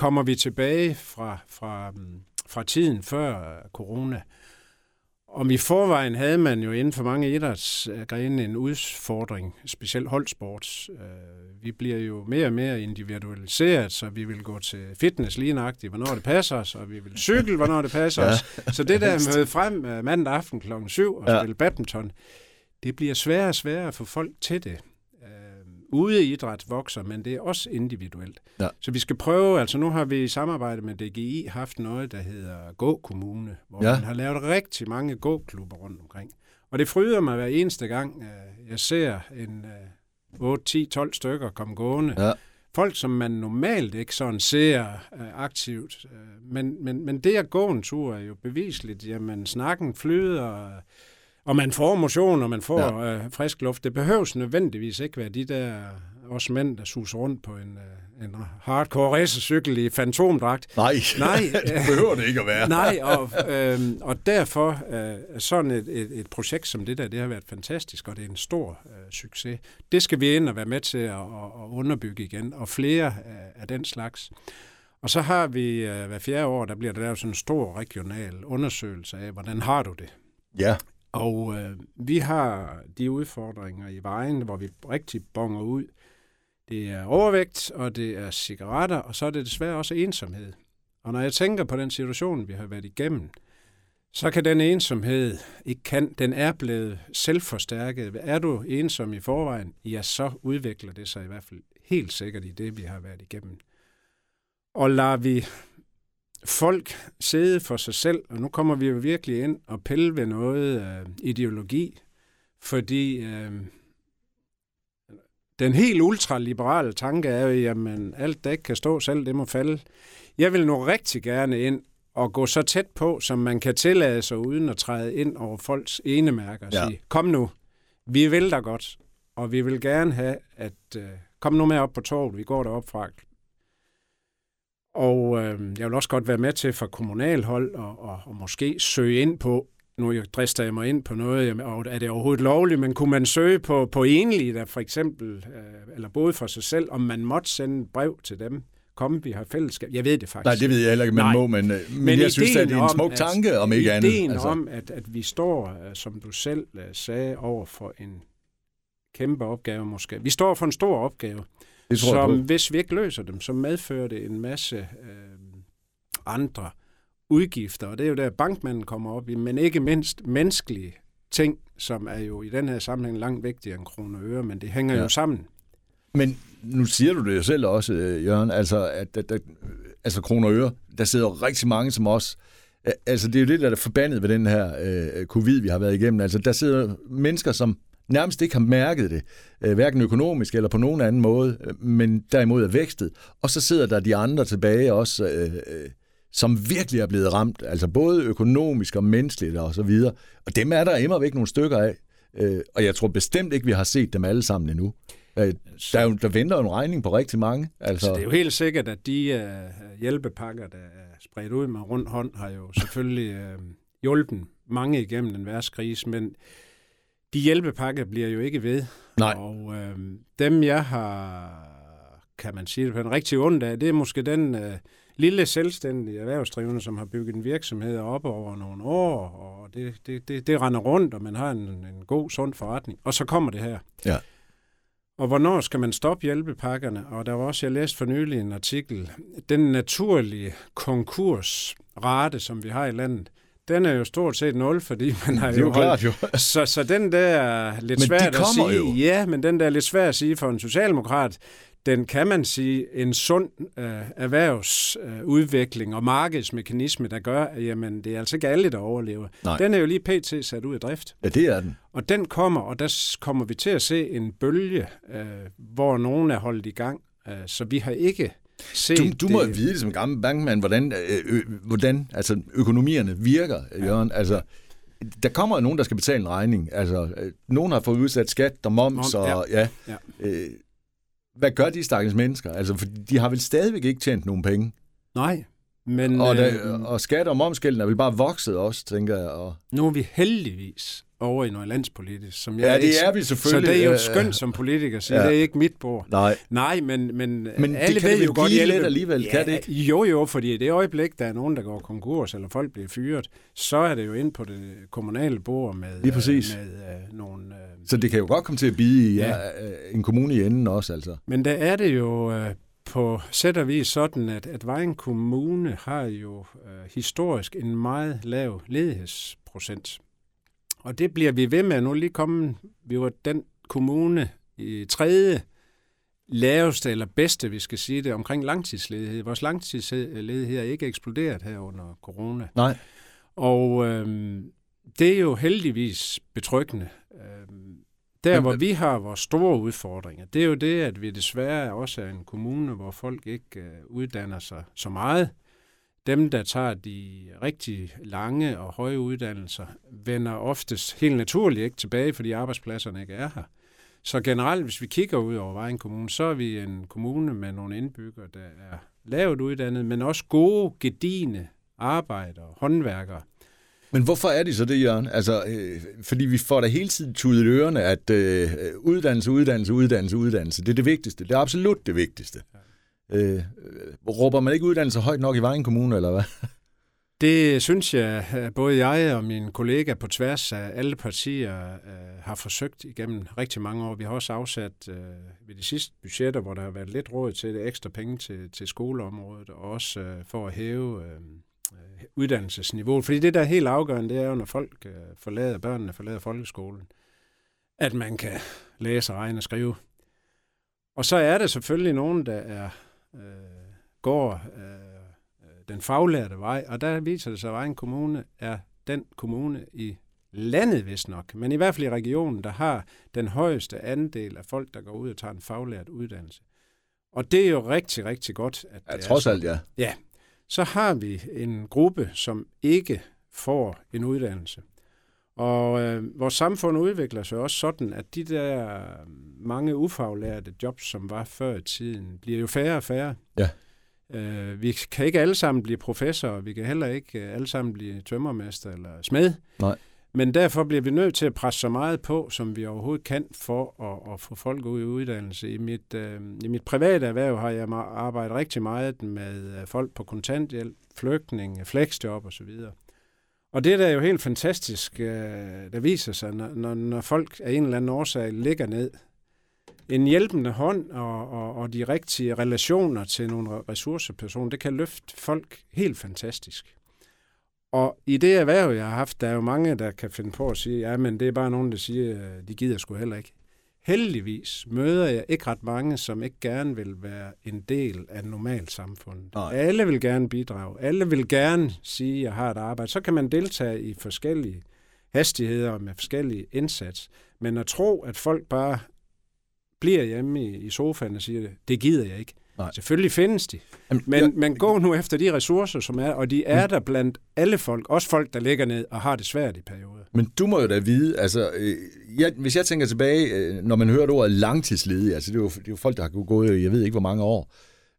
[0.01, 4.21] kommer vi tilbage fra, fra, mm, fra tiden før øh, corona?
[5.27, 10.89] Om i forvejen havde man jo inden for mange idrætsgrene en udfordring, specielt holdsport.
[10.89, 15.53] Øh, Vi bliver jo mere og mere individualiseret, så vi vil gå til fitness lige
[15.53, 18.29] nøjagtigt, hvornår det passer os, og vi vil cykle, hvornår det passer Ja.
[18.31, 18.75] os.
[18.75, 21.39] Så det der med frem øh, mandag aften klokken 7 og Ja.
[21.41, 22.11] spille badminton,
[22.83, 24.79] det bliver sværere og sværere at få folk til det.
[25.91, 28.39] Ude i idræt vokser, men det er også individuelt.
[28.59, 28.67] Ja.
[28.79, 32.21] Så vi skal prøve, altså nu har vi i samarbejde med DGI haft noget, der
[32.21, 33.91] hedder Gå Kommune, hvor Ja.
[33.91, 36.31] man har lavet rigtig mange gåklubber rundt omkring.
[36.71, 41.13] Og det fryder mig hver eneste gang, øh, jeg ser en øh, 8, 10, 12
[41.13, 42.25] stykker komme gående.
[42.27, 42.31] Ja.
[42.75, 44.85] Folk, som man normalt ikke sådan ser
[45.19, 46.05] øh, aktivt.
[46.11, 49.07] Øh, Men, men, men det at gå en tur er jo bevisligt.
[49.07, 50.71] Jamen, snakken flyder, øh,
[51.45, 53.15] og man får motion, og man får ja.
[53.15, 53.83] øh, frisk luft.
[53.83, 55.81] Det behøves nødvendigvis ikke være de der
[56.29, 60.77] os mænd, der suser rundt på en, øh, en hardcore racercykel i fantomdragt.
[60.77, 62.69] Nej, Nej, det øh, behøver det ikke at være.
[62.69, 67.19] Nej, og, øh, og derfor øh, sådan et, et, et projekt som det der, det
[67.19, 69.59] har været fantastisk, og det er en stor øh, succes.
[69.91, 73.05] Det skal vi ind og være med til at, at, at underbygge igen, og flere
[73.05, 74.31] af, af den slags.
[75.01, 77.77] Og så har vi øh, hver fjerde år, der bliver der lavet sådan en stor
[77.77, 80.13] regional undersøgelse af, hvordan har du det?
[80.59, 80.75] Ja,
[81.11, 85.83] og øh, vi har de udfordringer i vejen, hvor vi rigtig bonger ud.
[86.69, 90.53] Det er overvægt, og det er cigaretter, og så er det desværre også ensomhed.
[91.03, 93.29] Og når jeg tænker på den situation, vi har været igennem,
[94.13, 98.17] så kan den ensomhed ikke kan, den er blevet selvforstærket.
[98.19, 102.45] Er du ensom i forvejen, ja, så udvikler det sig i hvert fald helt sikkert
[102.45, 103.57] i det, vi har været igennem.
[104.73, 105.45] Og lader vi
[106.45, 110.25] folk sidde for sig selv, og nu kommer vi jo virkelig ind og pille ved
[110.25, 111.99] noget øh, ideologi,
[112.59, 113.51] fordi øh,
[115.59, 119.45] den helt ultraliberale tanke er jo, jamen alt, der ikke kan stå selv, det må
[119.45, 119.79] falde.
[120.37, 121.81] Jeg vil nu rigtig gerne ind
[122.13, 125.57] og gå så tæt på, som man kan tillade sig, uden at træde ind over
[125.57, 126.87] folks enemærker og ja.
[126.87, 127.49] sige, kom nu,
[128.05, 128.97] vi vil da godt,
[129.35, 131.03] og vi vil gerne have, at øh,
[131.39, 133.09] kom nu med op på torvet, vi går derop fra.
[134.93, 138.75] Og øh, jeg vil også godt være med til fra kommunalhold og, og, og måske
[138.79, 139.67] søge ind på,
[139.97, 143.09] nu drister jeg mig ind på noget, jamen, og er det overhovedet lovligt, men kunne
[143.09, 147.01] man søge på, på enlige, der for eksempel, øh, eller både for sig selv, om
[147.01, 148.63] man måtte sende brev til dem,
[148.95, 149.89] komme, vi har fællesskab.
[149.93, 150.45] Jeg ved det faktisk.
[150.45, 151.33] Nej, det ved jeg heller ikke, man Nej.
[151.33, 153.91] må, men, øh, men, men jeg synes, at det er en smuk tanke, om ikke
[153.91, 154.09] andet.
[154.09, 154.47] Ideen altså.
[154.47, 158.21] om, at, at vi står, øh, som du selv øh, sagde, over for en
[159.15, 160.23] kæmpe opgave måske.
[160.23, 161.43] Vi står for en stor opgave,
[161.91, 165.61] det tror som hvis vi ikke løser dem, så medfører det en masse øh,
[166.25, 166.69] andre
[167.29, 170.95] udgifter, og det er jo der, bankmanden kommer op i, men ikke mindst menneskelige
[171.31, 174.61] ting, som er jo i den her sammenhæng langt vigtigere end kroner og øre, men
[174.61, 175.01] det hænger ja.
[175.01, 175.47] jo sammen.
[176.13, 179.41] Men nu siger du det jo selv også, øh, Jørgen, altså, at, at, at
[180.03, 182.37] altså kroner og øre, der sidder rigtig mange som os.
[183.05, 185.79] Altså, det er jo det, der er forbandet ved den her øh, covid, vi har
[185.79, 186.21] været igennem.
[186.21, 187.77] Altså, der sidder mennesker, som
[188.11, 189.21] nærmest ikke har mærket det,
[189.61, 193.09] øh, hverken økonomisk eller på nogen anden måde, øh, men derimod er vækstet.
[193.41, 195.89] Og så sidder der de andre tilbage også, øh, øh,
[196.31, 200.13] som virkelig er blevet ramt, altså både økonomisk og menneskeligt og så videre.
[200.45, 201.95] Og dem er der immer væk nogle stykker af.
[202.37, 204.93] Øh, og jeg tror bestemt ikke, vi har set dem alle sammen endnu.
[205.39, 205.53] Øh,
[205.93, 207.69] der, er jo, der venter jo en regning på rigtig mange.
[207.79, 208.05] Altså.
[208.05, 211.81] Så det er jo helt sikkert, at de øh, hjælpepakker, der er spredt ud med
[211.81, 213.59] rundt hånd, har jo selvfølgelig øh,
[214.01, 216.35] hjulpet mange igennem den værste krise, men
[217.33, 218.83] de hjælpepakker bliver jo ikke ved.
[219.19, 219.33] Nej.
[219.37, 219.75] Og uh,
[220.39, 221.51] dem, jeg har,
[222.37, 224.61] kan man sige det på en rigtig ondt af, det er måske den uh,
[225.15, 230.27] lille selvstændige erhvervsdrivende, som har bygget en virksomhed op over nogle år, og det, det,
[230.27, 232.99] det, det render rundt, og man har en, en god, sund forretning.
[233.03, 233.79] Og så kommer det her.
[234.05, 234.17] Ja.
[235.17, 237.07] Og hvornår skal man stoppe hjælpepakkerne?
[237.07, 239.11] Og der var også, jeg læste for nylig en artikel,
[239.49, 243.31] den naturlige konkursrate, som vi har i landet,
[243.67, 246.11] den er jo stort set nul, fordi man har jo, det er jo klart, jo.
[246.35, 248.75] så, så den der er lidt men svært at sige.
[248.75, 248.93] Jo.
[248.93, 251.37] Ja, men den der er lidt svært at sige for en socialdemokrat
[251.85, 258.01] den kan man sige en sund øh, erhvervsudvikling øh, og markedsmekanisme, der gør, at jamen,
[258.01, 259.27] det er altså ikke alle, der overlever.
[259.43, 259.57] Nej.
[259.57, 260.45] Den er jo lige pt.
[260.45, 261.15] sat ud af drift.
[261.23, 261.77] Ja, det er den.
[261.93, 265.25] Og den kommer, og der kommer vi til at se en bølge, øh,
[265.57, 267.01] hvor nogen er holdt i gang.
[267.27, 268.33] Øh, så vi har ikke
[268.73, 269.57] set Du, du må det.
[269.57, 274.09] vide det som gammel bankmand, hvordan, øh, øh, hvordan altså, økonomierne virker, Jørgen.
[274.13, 274.17] Ja.
[274.17, 274.41] Altså,
[275.23, 276.69] der kommer nogen, der skal betale en regning.
[276.73, 279.95] Altså, øh, nogen har fået udsat skat og moms, Mom, og ja, ja.
[280.19, 280.47] Øh,
[281.35, 282.51] hvad gør de stakkels mennesker?
[282.53, 284.71] Altså, for de har vel stadigvæk ikke tjent nogen penge.
[285.15, 285.43] Nej,
[285.91, 286.21] men...
[286.21, 289.29] Og, der, øh, og skat og momskælden er vel bare vokset også, tænker jeg.
[289.29, 289.53] Og...
[289.71, 292.43] Nu er vi heldigvis over i noget landspolitisk.
[292.43, 293.67] Som jeg ja, det er vi selvfølgelig.
[293.67, 295.27] Så det er jo skønt som politiker, så ja.
[295.27, 296.05] det er ikke mit bord.
[296.09, 298.73] Nej, Nej men, men, men alle det kan ved jo godt hjælpe.
[298.73, 299.71] lidt alligevel, ja, kan det ikke?
[299.71, 302.87] Jo, jo, fordi i det øjeblik, der er nogen, der går konkurs, eller folk bliver
[302.87, 304.59] fyret, så er det jo ind på det
[304.91, 306.57] kommunale bord med, Lige præcis.
[306.57, 306.65] med
[307.11, 307.45] uh, nogle...
[307.45, 309.27] Uh, så det kan jo godt komme til at bide i ja.
[309.27, 309.35] Ja,
[309.91, 311.15] en kommune i enden også, altså.
[311.27, 312.37] Men der er det jo...
[312.37, 312.47] Uh,
[312.85, 318.19] på sæt og vis sådan, at, at Vejen Kommune har jo uh, historisk en meget
[318.23, 319.99] lav ledighedsprocent.
[320.79, 321.81] Og det bliver vi ved med.
[321.81, 325.41] Nu lige komme, vi var den kommune i tredje
[326.27, 329.23] laveste eller bedste, vi skal sige det, omkring langtidsledighed.
[329.23, 332.47] Vores langtidsledighed er ikke eksploderet her under corona.
[332.55, 332.77] Nej.
[333.35, 334.51] Og øhm,
[334.99, 336.89] det er jo heldigvis betryggende.
[337.13, 337.50] Øhm,
[338.23, 342.01] der, hvor vi har vores store udfordringer, det er jo det, at vi desværre også
[342.01, 345.29] er en kommune, hvor folk ikke øh, uddanner sig så meget.
[346.07, 352.13] Dem, der tager de rigtig lange og høje uddannelser, vender oftest helt naturligt ikke tilbage,
[352.13, 353.43] fordi arbejdspladserne ikke er her.
[354.03, 357.51] Så generelt, hvis vi kigger ud over Vejen Kommune, så er vi en kommune med
[357.51, 363.21] nogle indbyggere, der er lavt uddannet, men også gode, gedine arbejdere, håndværkere.
[363.93, 365.07] Men hvorfor er det så det, Jørgen?
[365.07, 368.49] Altså, øh, fordi vi får da hele tiden tudet ørerne, at øh,
[368.79, 371.23] uddannelse, uddannelse, uddannelse, uddannelse, det er det vigtigste.
[371.23, 372.39] Det er absolut det vigtigste.
[373.11, 373.41] Øh,
[374.09, 376.23] råber man ikke uddannelse højt nok i Vejen Kommune, eller hvad?
[377.21, 382.35] Det synes jeg, både jeg og mine kollegaer på tværs af alle partier uh, har
[382.35, 383.95] forsøgt igennem rigtig mange år.
[383.95, 384.95] Vi har også afsat uh,
[385.47, 388.51] ved de sidste budgetter, hvor der har været lidt råd til det, ekstra penge til,
[388.51, 391.03] til skoleområdet, og også uh, for at hæve
[391.71, 391.77] uh,
[392.15, 393.05] uddannelsesniveauet.
[393.05, 396.19] Fordi det, der er helt afgørende, det er jo, når folk uh, forlader, børnene forlader
[396.19, 396.91] folkeskolen,
[397.79, 398.39] at man kan
[398.79, 399.75] læse, regne og skrive.
[400.95, 402.69] Og så er der selvfølgelig nogen, der er,
[403.13, 403.19] uh,
[404.01, 404.41] går...
[404.45, 404.91] Uh,
[405.67, 408.57] den faglærte vej, og der viser det sig, at Vejen Kommune er
[408.87, 409.97] den kommune i
[410.31, 414.45] landet, hvis nok, men i hvert fald i regionen, der har den højeste andel af
[414.45, 416.41] folk, der går ud og tager en faglært uddannelse.
[417.13, 418.65] Og det er jo rigtig, rigtig godt.
[418.71, 419.59] At ja, trods alt, ja.
[419.77, 419.93] Ja.
[420.51, 424.61] Så har vi en gruppe, som ikke får en uddannelse.
[425.35, 428.79] Og øh, vores samfund udvikler sig også sådan, at de der
[429.39, 433.15] mange ufaglærte jobs, som var før i tiden, bliver jo færre og færre.
[433.39, 433.49] Ja.
[434.19, 437.73] Øh, vi kan ikke alle sammen blive professorer, vi kan heller ikke øh, alle sammen
[437.73, 439.33] blive tømmermester eller smed.
[439.59, 439.77] Nej.
[440.13, 443.25] Men derfor bliver vi nødt til at presse så meget på, som vi overhovedet kan,
[443.35, 445.53] for at, at få folk ud i uddannelse.
[445.53, 449.93] I mit, øh, I mit private erhverv har jeg arbejdet rigtig meget med øh, folk
[449.93, 452.49] på kontanthjælp, flygtninge, flexjob osv.
[453.53, 457.41] Og det der er jo helt fantastisk, øh, der viser sig, når, når, når folk
[457.43, 458.91] af en eller anden årsag ligger ned
[459.89, 465.17] en hjælpende hånd og, og, og de rigtige relationer til nogle ressourcepersoner, det kan løfte
[465.17, 466.75] folk helt fantastisk.
[467.71, 470.49] Og i det erhverv, jeg har haft, der er jo mange, der kan finde på
[470.49, 473.31] at sige, ja, men det er bare nogen, der siger, de gider sgu heller ikke.
[473.83, 478.71] Heldigvis møder jeg ikke ret mange, som ikke gerne vil være en del af normalt
[478.71, 479.33] samfundet.
[479.35, 479.53] Nej.
[479.53, 480.81] Alle vil gerne bidrage.
[480.81, 482.91] Alle vil gerne sige, at jeg har et arbejde.
[482.91, 484.63] Så kan man deltage i forskellige
[485.13, 487.09] hastigheder med forskellige indsats.
[487.39, 488.79] Men at tro, at folk bare
[489.79, 492.33] bliver hjemme i, i sofaen og siger, det gider jeg ikke.
[492.57, 492.71] Nej.
[492.73, 493.59] Selvfølgelig findes de.
[493.89, 496.69] Jamen, men, jeg, men gå nu efter de ressourcer, som er, og de er men,
[496.69, 500.03] der blandt alle folk, også folk, der ligger ned og har det svært i perioder.
[500.13, 501.75] Men du må jo da vide, altså, øh,
[502.19, 505.49] jeg, hvis jeg tænker tilbage, øh, når man hører ordet langtidsledige, altså det er, jo,
[505.49, 507.51] det er jo folk, der har gået, jeg ved ikke hvor mange år,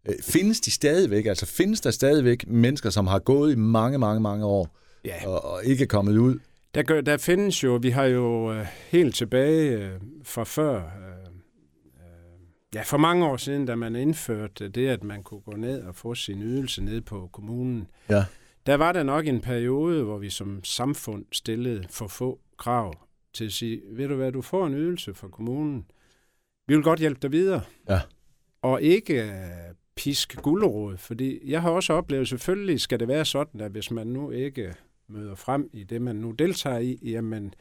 [0.09, 4.21] øh, findes de stadigvæk, altså findes der stadigvæk mennesker, som har gået i mange, mange,
[4.21, 5.29] mange år, ja.
[5.29, 6.39] og, og ikke er kommet ud?
[6.75, 9.91] Der, gør, der findes jo, vi har jo øh, helt tilbage øh,
[10.25, 11.22] fra før, øh,
[12.75, 15.95] Ja, for mange år siden, da man indførte det, at man kunne gå ned og
[15.95, 18.25] få sin ydelse ned på kommunen, ja.
[18.67, 22.95] der var der nok en periode, hvor vi som samfund stillede for få krav
[23.35, 25.87] til at sige, ved du hvad, du får en ydelse fra kommunen.
[26.67, 27.63] Vi vil godt hjælpe dig videre.
[27.89, 28.01] Ja.
[28.63, 33.61] Og ikke uh, pisk gulderåd, fordi jeg har også oplevet, selvfølgelig skal det være sådan,
[33.61, 34.75] at hvis man nu ikke
[35.09, 37.55] møder frem i det, man nu deltager i, jamen,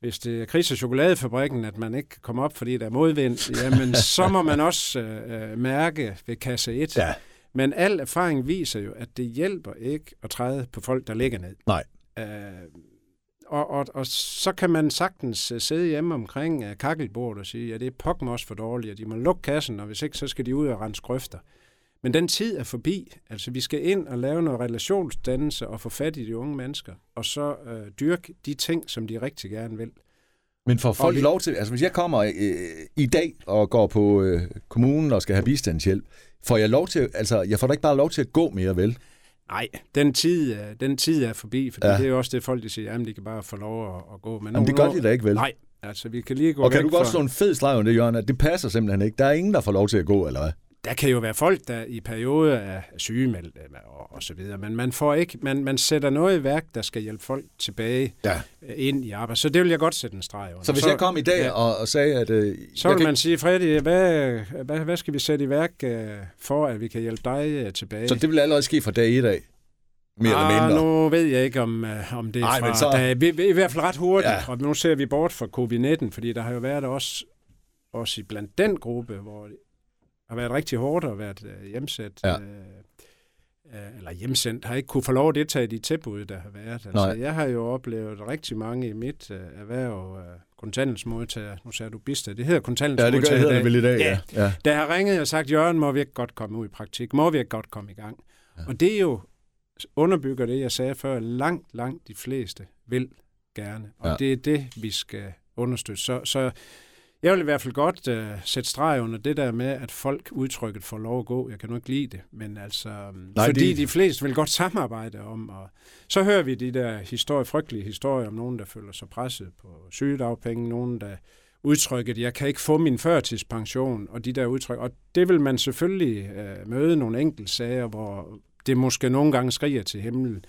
[0.00, 2.90] hvis det er kris- og chokoladefabrikken, at man ikke kan komme op, fordi der er
[2.90, 6.96] modvind, jamen så må man også øh, mærke ved kasse 1.
[6.96, 7.14] Ja.
[7.52, 11.38] Men al erfaring viser jo, at det hjælper ikke at træde på folk, der ligger
[11.38, 11.56] ned.
[11.66, 11.84] Nej.
[12.18, 12.24] Øh,
[13.46, 17.68] og, og, og så kan man sagtens øh, sidde hjemme omkring uh, kakkelbordet og sige,
[17.68, 20.18] ja, det er pokken også for dårligt, og de må lukke kassen, og hvis ikke,
[20.18, 21.38] så skal de ud og rense grøfter.
[22.02, 23.12] Men den tid er forbi.
[23.30, 26.92] Altså, vi skal ind og lave noget relationsdannelse og få fat i de unge mennesker,
[27.14, 29.90] og så øh, dyrke de ting, som de rigtig gerne vil.
[30.66, 32.54] Men får folk og lov til, altså hvis jeg kommer øh,
[32.96, 36.04] i dag og går på øh, kommunen og skal have bistandshjælp,
[36.46, 38.76] får jeg lov til, altså jeg får da ikke bare lov til at gå mere,
[38.76, 38.98] vel?
[39.48, 41.92] Nej, den tid, den tid er forbi, for ja.
[41.92, 44.02] det er jo også det, folk de siger, jamen de kan bare få lov at,
[44.14, 44.38] at gå.
[44.38, 45.34] Men jamen det gør de da ikke, vel?
[45.34, 47.10] Nej, altså vi kan lige gå Og kan du godt for...
[47.10, 49.16] slå en fed slag om det, Jørgen, at det passer simpelthen ikke.
[49.18, 50.52] Der er ingen, der får lov til at gå, eller hvad?
[50.84, 54.58] Der kan jo være folk, der i perioder er sygemeldt øh, og, og så videre,
[54.58, 58.14] men man får ikke, man, man sætter noget i værk, der skal hjælpe folk tilbage
[58.24, 58.40] ja.
[58.62, 59.40] Øh, ind i arbejde.
[59.40, 60.64] Så det vil jeg godt sætte en streg under.
[60.64, 62.30] Så hvis så, jeg kom i dag ja, og, og sagde, at...
[62.30, 63.04] Øh, så vil kan...
[63.06, 66.88] man sige, Freddy, hvad, hvad, hvad skal vi sætte i værk øh, for, at vi
[66.88, 68.08] kan hjælpe dig øh, tilbage?
[68.08, 69.42] Så det vil allerede ske fra dag i dag?
[70.16, 70.84] Mere ah, eller mindre.
[70.84, 72.76] nu ved jeg ikke, om, øh, om det er Ej, fra...
[72.76, 72.90] Så...
[72.92, 74.48] Der, vi, vi, I hvert fald ret hurtigt, ja.
[74.48, 77.24] og nu ser vi bort fra covid-19, fordi der har jo været også,
[77.92, 79.48] også i blandt den gruppe, hvor
[80.30, 82.12] har været rigtig hårdt at være øh, hjemsat.
[82.24, 82.40] Ja.
[82.40, 82.48] Øh,
[83.74, 86.50] øh, eller hjemsendt, har ikke kunne få lov at deltage i de tilbud, der har
[86.50, 86.72] været.
[86.72, 87.20] Altså, Nej.
[87.20, 91.98] jeg har jo oplevet rigtig mange i mit øh, erhverv, øh, kontanthjælpsmodtager, nu sagde du
[91.98, 93.36] bistad, det hedder kontanthjælpsmodtager.
[93.36, 94.18] Ja, det gør det vel i dag, ja.
[94.32, 94.42] ja.
[94.42, 94.52] ja.
[94.64, 97.12] Der har ringet og sagt, Jørgen, må vi ikke godt komme ud i praktik?
[97.12, 98.24] Må vi ikke godt komme i gang?
[98.58, 98.62] Ja.
[98.68, 99.20] Og det er jo
[99.96, 103.08] underbygger det, jeg sagde før, langt, langt de fleste vil
[103.54, 103.90] gerne.
[103.98, 104.16] Og ja.
[104.16, 106.02] det er det, vi skal understøtte.
[106.02, 106.50] Så, så
[107.22, 110.28] jeg vil i hvert fald godt uh, sætte streg under det der med, at folk
[110.32, 111.50] udtrykket får lov at gå.
[111.50, 113.76] Jeg kan nu ikke lide det, men altså, um, Nej, fordi det...
[113.76, 115.68] de fleste vil godt samarbejde om, og
[116.08, 119.68] så hører vi de der historie, frygtelige historier om nogen, der føler sig presset på
[119.90, 121.16] sygedagpenge, nogen, der
[121.62, 124.78] udtrykket, jeg kan ikke få min førtidspension, og de der udtryk.
[124.78, 129.52] Og det vil man selvfølgelig uh, møde nogle enkelte sager, hvor det måske nogle gange
[129.52, 130.44] skriger til himlen.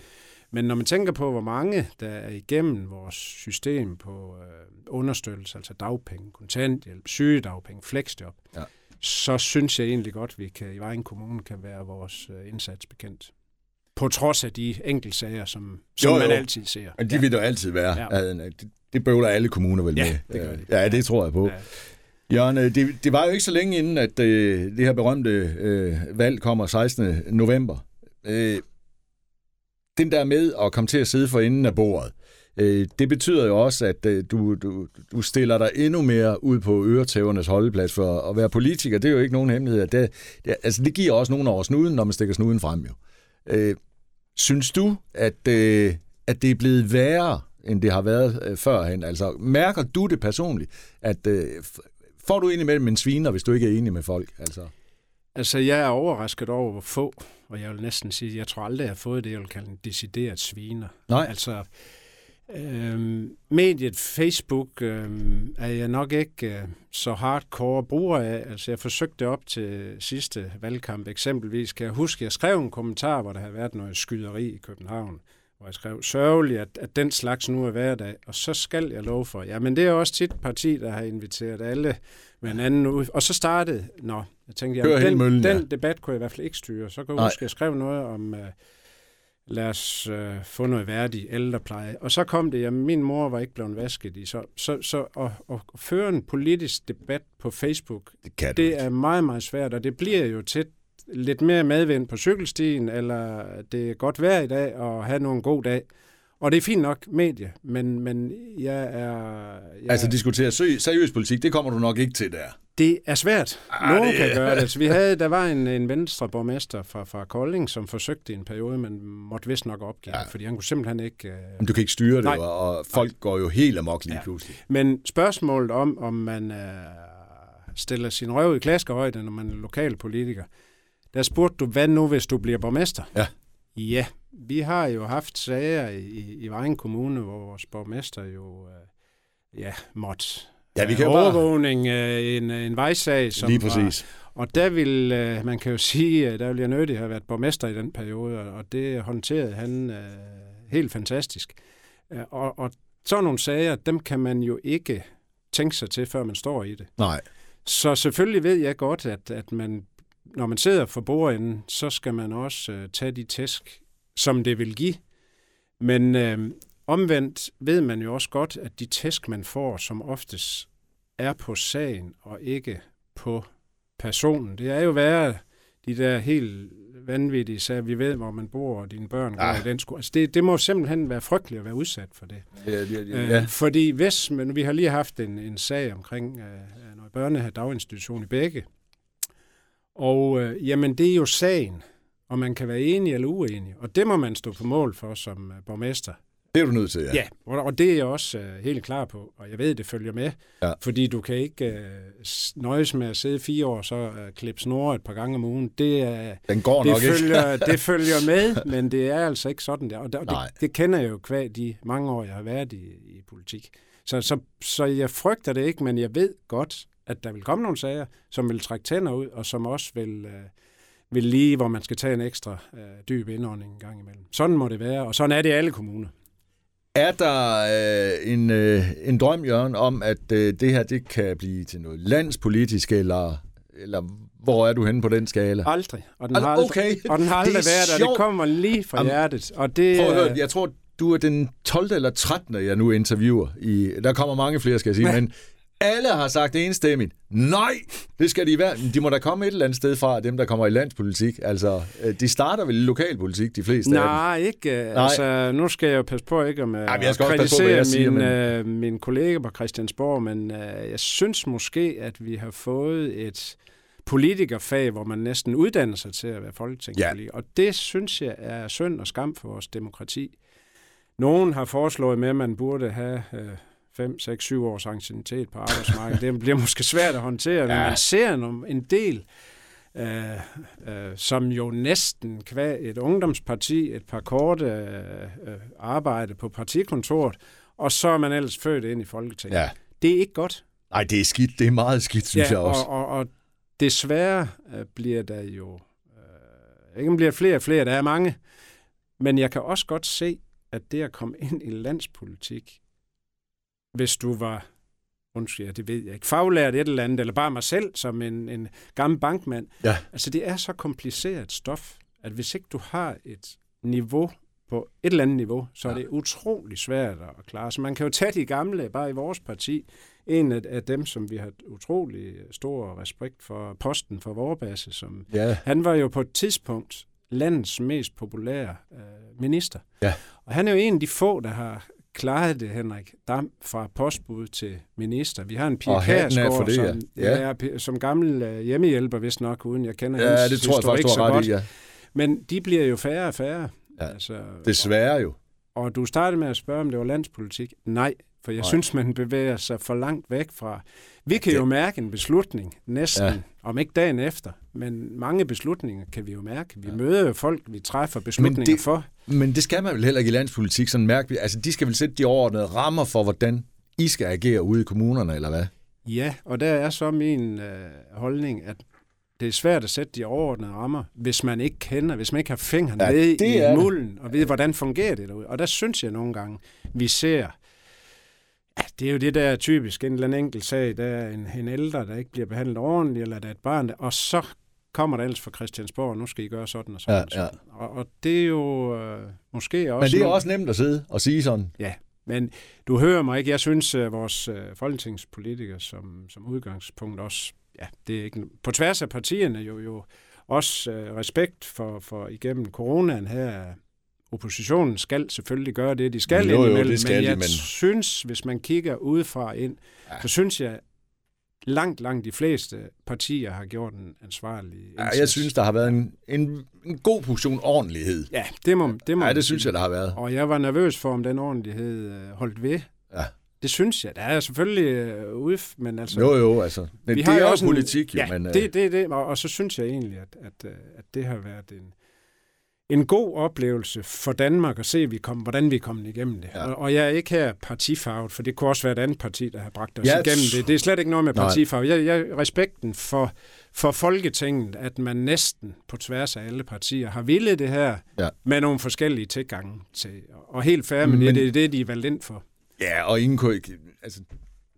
[0.52, 4.46] Men når man tænker på, hvor mange der er igennem vores system på øh,
[4.88, 8.64] understøttelse, altså dagpenge, kontanthjælp, sygedagpenge, flexjob, ja.
[9.00, 12.50] så synes jeg egentlig godt, at vi kan, i Vejen Kommune kan være vores øh,
[12.50, 13.32] indsats bekendt.
[13.96, 16.28] På trods af de enkeltsager, som, som jo, jo.
[16.28, 16.92] man altid ser.
[16.98, 17.22] Men de ja.
[17.22, 18.16] vil jo altid være.
[18.16, 18.34] Ja.
[18.34, 20.20] Det, det bøvler alle kommuner vel ja, med.
[20.34, 20.66] Det gør de.
[20.70, 21.48] Ja, det tror jeg på.
[21.48, 21.54] Ja.
[22.34, 25.30] Jørgen, øh, det, det var jo ikke så længe inden, at øh, det her berømte
[25.60, 27.24] øh, valg kommer 16.
[27.32, 27.86] november.
[28.26, 28.60] Øh,
[30.04, 32.12] den der med at komme til at sidde for enden af bordet,
[32.58, 36.60] øh, det betyder jo også, at øh, du, du, du stiller dig endnu mere ud
[36.60, 39.00] på øretævernes holdeplads for at være politiker.
[39.00, 39.88] Det er jo ikke nogen hemmelighed.
[39.88, 40.10] Det,
[40.46, 42.94] det, altså, det giver også nogen over snuden, når man stikker snuden frem jo.
[43.48, 43.76] Øh,
[44.36, 45.96] synes du, at, øh,
[46.28, 49.04] at det er blevet værre, end det har været øh, førhen?
[49.04, 51.46] Altså, mærker du det personligt, at øh,
[52.28, 54.30] får du indimellem en sviner, hvis du ikke er enig med folk?
[54.40, 54.62] Altså,
[55.36, 57.14] altså jeg er overrasket over, hvor få,
[57.50, 59.70] og jeg vil næsten sige, jeg tror aldrig, jeg har fået det, jeg vil kalde
[59.70, 60.88] en decideret sviner.
[61.10, 61.26] Nej.
[61.30, 61.64] Altså,
[62.56, 68.44] Øhm, mediet Facebook øhm, er jeg nok ikke øh, så hardcore bruger af.
[68.50, 71.74] Altså jeg forsøgte op til sidste valgkamp eksempelvis.
[71.74, 75.20] Kan jeg huske, jeg skrev en kommentar, hvor der havde været noget skyderi i København
[75.62, 79.04] hvor jeg skrev, sørgeligt, at, at den slags nu er hverdag, og så skal jeg
[79.04, 79.44] love for.
[79.44, 81.96] Ja, men det er også tit parti, der har inviteret alle
[82.42, 83.06] med en anden ud.
[83.14, 85.54] Og så startede, nå, jeg tænkte, ja, den, møllen, ja.
[85.54, 86.90] den debat kunne jeg i hvert fald ikke styre.
[86.90, 88.40] Så kan jeg huske, jeg skrev noget om, uh,
[89.48, 91.96] lad os uh, få noget værdig ældrepleje.
[92.02, 94.26] Og så kom det, at min mor var ikke blevet vasket i.
[94.26, 98.90] Så, så, så at, at føre en politisk debat på Facebook, det, kan det er
[98.90, 100.68] meget, meget svært, og det bliver jo tit
[101.14, 105.42] lidt mere medvind på cykelstien, eller det er godt vejr i dag, og have nogle
[105.42, 105.82] god dag.
[106.42, 109.12] Og det er fint nok medie, men, men jeg er...
[109.82, 112.58] Jeg altså diskutere seriøs politik, det kommer du nok ikke til der.
[112.78, 113.60] Det er svært.
[113.70, 114.18] Ah, Nogen det...
[114.18, 114.62] kan gøre det.
[114.62, 118.36] Altså, vi havde, der var en, en venstre borgmester fra, fra Kolding, som forsøgte i
[118.36, 120.24] en periode, men måtte vist nok opgive, ja.
[120.24, 121.28] fordi han kunne simpelthen ikke...
[121.28, 121.34] Uh...
[121.58, 122.38] Men du kan ikke styre det, Nej.
[122.38, 123.18] og folk Nej.
[123.20, 124.24] går jo helt amok lige ja.
[124.24, 124.58] pludselig.
[124.68, 126.58] Men spørgsmålet om, om man uh,
[127.76, 130.44] stiller sin røv i klaskehøjde, når man er lokalpolitiker,
[131.14, 133.04] der spurgte du, hvad nu, hvis du bliver borgmester?
[133.16, 133.28] Ja.
[133.76, 139.62] Ja, vi har jo haft sager i, i Vejen Kommune, hvor vores borgmester jo øh,
[139.62, 140.26] ja, måtte
[140.78, 142.22] Ja, vi kan øh, overvågning bare...
[142.22, 143.34] en, en vejsag.
[143.34, 144.06] Som Lige præcis.
[144.36, 147.24] Var, og der vil, øh, man kan jo sige, der vil jeg nødig have været
[147.24, 149.98] borgmester i den periode, og det håndterede han øh,
[150.72, 151.54] helt fantastisk.
[152.30, 152.72] Og, og
[153.06, 155.04] sådan nogle sager, dem kan man jo ikke
[155.52, 156.88] tænke sig til, før man står i det.
[156.98, 157.22] Nej.
[157.66, 159.86] Så selvfølgelig ved jeg godt, at, at man
[160.36, 163.82] når man sidder for bordenden, så skal man også øh, tage de tæsk,
[164.16, 164.94] som det vil give.
[165.80, 166.52] Men øh,
[166.88, 170.70] omvendt ved man jo også godt, at de tæsk, man får, som oftest
[171.18, 172.82] er på sagen og ikke
[173.16, 173.46] på
[174.00, 174.58] personen.
[174.58, 175.38] Det er jo værre
[175.86, 176.72] de der helt
[177.08, 179.60] vanvittige sager, vi ved, hvor man bor, og dine børn går ah.
[179.60, 180.00] i den skole.
[180.00, 182.44] Altså det, det må simpelthen være frygteligt at være udsat for det.
[182.68, 183.42] Ja, ja, ja.
[183.42, 187.50] Øh, fordi hvis, men vi har lige haft en, en sag omkring øh, noget børne-
[187.50, 188.66] daginstitution i Begge,
[190.02, 191.84] og øh, jamen, det er jo sagen,
[192.30, 195.14] og man kan være enig eller uenig, og det må man stå på mål for
[195.14, 196.14] som uh, borgmester.
[196.56, 197.14] Det er du nødt til, ja.
[197.14, 200.14] Ja, og, det er jeg også uh, helt klar på, og jeg ved, det følger
[200.14, 200.74] med, ja.
[200.82, 204.96] fordi du kan ikke uh, nøjes med at sidde fire år, så uh, klippe snore
[204.96, 205.68] et par gange om ugen.
[205.78, 207.66] Det, uh, Den går det nok følger, ikke.
[207.72, 210.74] det følger med, men det er altså ikke sådan der, og, der, og det, det
[210.74, 213.70] kender jeg jo kvæg de mange år, jeg har været i, i politik.
[214.06, 217.62] Så, så, så jeg frygter det ikke, men jeg ved godt, at der vil komme
[217.62, 220.32] nogle sager, som vil trække tænder ud, og som også vil, øh,
[221.12, 224.24] vil lige, hvor man skal tage en ekstra øh, dyb indånding en gang imellem.
[224.32, 226.08] Sådan må det være, og sådan er det i alle kommuner.
[226.96, 227.58] Er der
[228.24, 231.82] øh, en, øh, en drøm, Jørgen, om, at øh, det her det kan blive til
[231.82, 233.38] noget landspolitisk, eller,
[233.74, 234.02] eller
[234.44, 235.64] hvor er du henne på den skala?
[235.68, 236.04] Aldrig.
[236.20, 236.96] Og den har aldrig, okay.
[237.10, 239.52] og den har aldrig været, og det kommer lige fra Jamen, hjertet.
[239.56, 241.92] Og det, prøv at høre, jeg tror, du er den 12.
[241.92, 242.56] eller 13.
[242.56, 243.48] jeg nu interviewer.
[243.62, 245.32] I, der kommer mange flere, skal jeg sige, men
[245.82, 247.74] alle har sagt enstemmigt, nej,
[248.20, 248.76] det skal de være.
[248.94, 251.40] De må da komme et eller andet sted fra, dem der kommer i landspolitik.
[251.42, 254.48] Altså, øh, de starter vel i lokalpolitik, de fleste Nej, af dem.
[254.48, 254.94] ikke.
[254.94, 255.04] Nej.
[255.04, 258.20] Altså, nu skal jeg jo passe på ikke at, jeg skal kritisere på, siger, min,
[258.20, 258.28] men...
[258.28, 263.56] øh, min kollega på Christiansborg, men øh, jeg synes måske, at vi har fået et
[264.06, 267.32] politikerfag, hvor man næsten uddanner sig til at være folketingspolitiker.
[267.34, 267.38] Ja.
[267.38, 270.38] Og det synes jeg er synd og skam for vores demokrati.
[271.20, 273.40] Nogen har foreslået med, at man burde have øh,
[274.02, 276.22] 5, 6, 7 års anciennitet på arbejdsmarkedet.
[276.22, 277.68] Det bliver måske svært at håndtere, ja.
[277.68, 278.34] men man ser
[278.68, 279.26] en del,
[279.96, 280.32] øh,
[280.88, 287.36] øh, som jo næsten kvæg et ungdomsparti, et par korte øh, arbejde på partikontoret,
[287.78, 289.58] og så er man ellers født ind i Folketinget.
[289.58, 289.70] Ja.
[290.02, 290.66] Det er ikke godt.
[290.92, 291.52] Nej, det er skidt.
[291.60, 292.82] Det er meget skidt, synes ja, jeg også.
[292.82, 293.28] Og, og, og
[293.80, 295.80] desværre øh, bliver der jo...
[296.96, 298.36] Øh, ikke bliver flere og flere, der er mange,
[299.20, 300.40] Men jeg kan også godt se,
[300.72, 302.81] at det at komme ind i landspolitik,
[303.94, 304.66] hvis du var,
[305.36, 308.22] undskyld, ja, det ved jeg ikke, faglært et eller andet, eller bare mig selv som
[308.22, 309.98] en, en gammel bankmand, Ja.
[310.12, 314.32] altså det er så kompliceret stof, at hvis ikke du har et niveau
[314.70, 316.00] på et eller andet niveau, så er Ja.
[316.00, 317.72] det utrolig svært at klare.
[317.72, 319.86] Så man kan jo tage de gamle, bare i vores parti,
[320.28, 325.26] en af, af dem, som vi har utrolig stor respekt for, posten for Vorbasse, som
[325.34, 329.00] Ja, han var jo på et tidspunkt landets mest populære øh,
[329.42, 329.80] minister.
[330.02, 330.14] Ja.
[330.46, 333.90] Og han er jo en af de få, der har klaret det, Henrik Dam, fra
[333.96, 335.44] postbud til minister.
[335.44, 337.48] Vi har en Pia Og Kjærsgaard, det, som, ja.
[337.48, 337.78] ja.
[337.78, 341.14] Som gammel øh, hjemmehjælper, hvis nok, uden jeg kender ja hans det tror jeg faktisk,
[341.14, 341.46] så godt.
[341.46, 341.62] i, ja.
[342.14, 343.70] Men de bliver jo færre og færre.
[344.02, 344.06] Ja.
[344.06, 345.34] Altså, Desværre jo.
[345.76, 347.74] og du startede med at spørge, om det var landspolitik.
[347.86, 348.14] Nej,
[348.46, 348.68] for jeg Nej.
[348.70, 350.82] Synes, man bevæger sig for langt væk fra...
[351.26, 353.34] Vi kan Det- jo mærke en beslutning næsten, Ja.
[353.64, 356.74] om ikke dagen efter, men mange beslutninger kan vi jo mærke.
[356.78, 356.96] Vi Ja.
[356.96, 358.80] møder jo folk, vi træffer beslutninger det- det...
[358.80, 359.06] for.
[359.28, 361.40] Men det skal man vel heller ikke i landspolitik, sådan mærke.
[361.40, 363.66] Altså, de skal vel sætte de overordnede rammer for, hvordan
[363.98, 365.66] I skal agere ude i kommunerne, eller hvad?
[366.08, 368.76] Ja, og der er så min øh, holdning, at
[369.40, 372.52] det er svært at sætte de overordnede rammer, hvis man ikke kender, hvis man ikke
[372.52, 375.48] har fingrene Ja, det i mulden, og ved, hvordan fungerer det derude.
[375.48, 376.58] Og der synes jeg nogle gange,
[376.94, 377.48] vi ser,
[379.00, 381.68] det er jo det der typisk, en eller anden enkelt sag, der er en, en
[381.68, 384.46] ældre, der ikke bliver behandlet ordentligt, eller der er et barn, der, og så
[384.94, 387.28] kommer der ellers fra Christiansborg, nu skal I gøre sådan og sådan.
[387.36, 387.48] Ja, ja.
[387.72, 390.04] Og, og det er jo øh, måske også...
[390.06, 391.72] Men det er nogle- også nemt at sidde og sige sådan.
[392.26, 392.52] men
[392.88, 393.52] du hører mig ikke.
[393.52, 398.72] Jeg synes, at vores øh, folketingspolitikere som, som udgangspunkt også, ja, det er ikke, på
[398.72, 400.04] tværs af partierne jo, jo
[400.48, 403.64] også øh, respekt for, for igennem coronaen her.
[404.32, 407.38] Oppositionen skal selvfølgelig gøre det, de skal Jo, jo, indimellem, det skal men de, jeg
[407.38, 409.76] men- synes, hvis man kigger udefra ind,
[410.10, 410.16] Ja.
[410.16, 410.22] ja.
[410.22, 410.80] så synes jeg,
[411.68, 415.20] langt, langt de fleste partier har gjort en ansvarlig Ja, indsats.
[415.20, 418.28] jeg synes, der har været en, en, en god portion ordentlighed.
[418.32, 420.14] Ja, det må, det må Ja, det synes jeg, der har været.
[420.18, 422.80] Og jeg var nervøs for, om den ordentlighed øh, holdt ved.
[423.16, 423.24] Ja.
[423.62, 424.16] Det synes jeg.
[424.16, 426.20] Der er selvfølgelig øh, ude, men altså...
[426.20, 426.88] Jo, jo, altså.
[427.06, 428.20] Men vi det har er jo også en- politik, jo.
[428.20, 431.06] ja, men, øh, det, det, det, og, og så synes jeg egentlig, at, at, at
[431.14, 431.94] det har været en,
[432.94, 436.50] en god oplevelse for Danmark at se, vi kom, hvordan vi kommet igennem det.
[436.56, 436.66] Ja.
[436.66, 439.50] Og, og jeg er ikke her partifarvet, for det kunne også være et andet parti,
[439.50, 440.68] der har bragt os Ja, igennem det.
[440.68, 441.88] Det er slet ikke noget med partifarve.
[441.88, 443.32] Jeg, jeg respekten for,
[443.74, 448.30] for Folketinget, at man næsten på tværs af alle partier har ville det her Ja.
[448.44, 450.22] med nogle forskellige tilgange til.
[450.48, 452.44] Og helt fair, men, Men- det er det, de er valgt ind for.
[452.82, 453.74] Ja, og ingen kunne ikke...
[454.04, 454.22] Altså,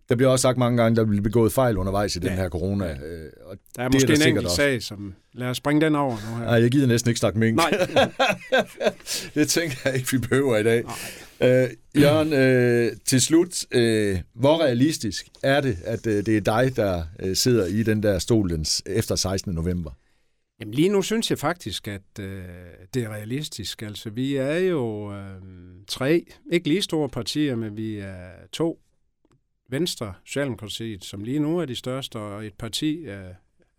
[0.08, 2.34] der bliver også sagt mange gange, der bliver begået fejl undervejs i den Ja.
[2.34, 2.84] her corona.
[2.86, 4.56] Øh, og, Der er Det er måske der en enkelt også.
[4.56, 5.14] sag, som...
[5.32, 6.46] Lad os bringe den over nu her.
[6.48, 7.56] ej, jeg gider næsten ikke snakke mink.
[7.56, 7.70] Nej.
[9.34, 10.82] det tænker jeg ikke, vi behøver i dag.
[11.40, 11.62] Nej.
[11.62, 11.70] Øh,
[12.02, 17.02] Jørgen, øh, til slut, øh, hvor realistisk er det, at øh, det er dig, der
[17.20, 19.54] øh, sidder i den der stol den, s- efter 16.
[19.54, 19.90] november?
[20.60, 22.42] Jamen lige nu synes jeg faktisk, at øh,
[22.94, 23.82] det er realistisk.
[23.82, 25.18] Altså vi er jo øh,
[25.88, 28.78] tre, ikke lige store partier, men vi er to.
[29.68, 33.26] Venstre, Socialdemokratiet, som lige nu er de største, og et parti øh,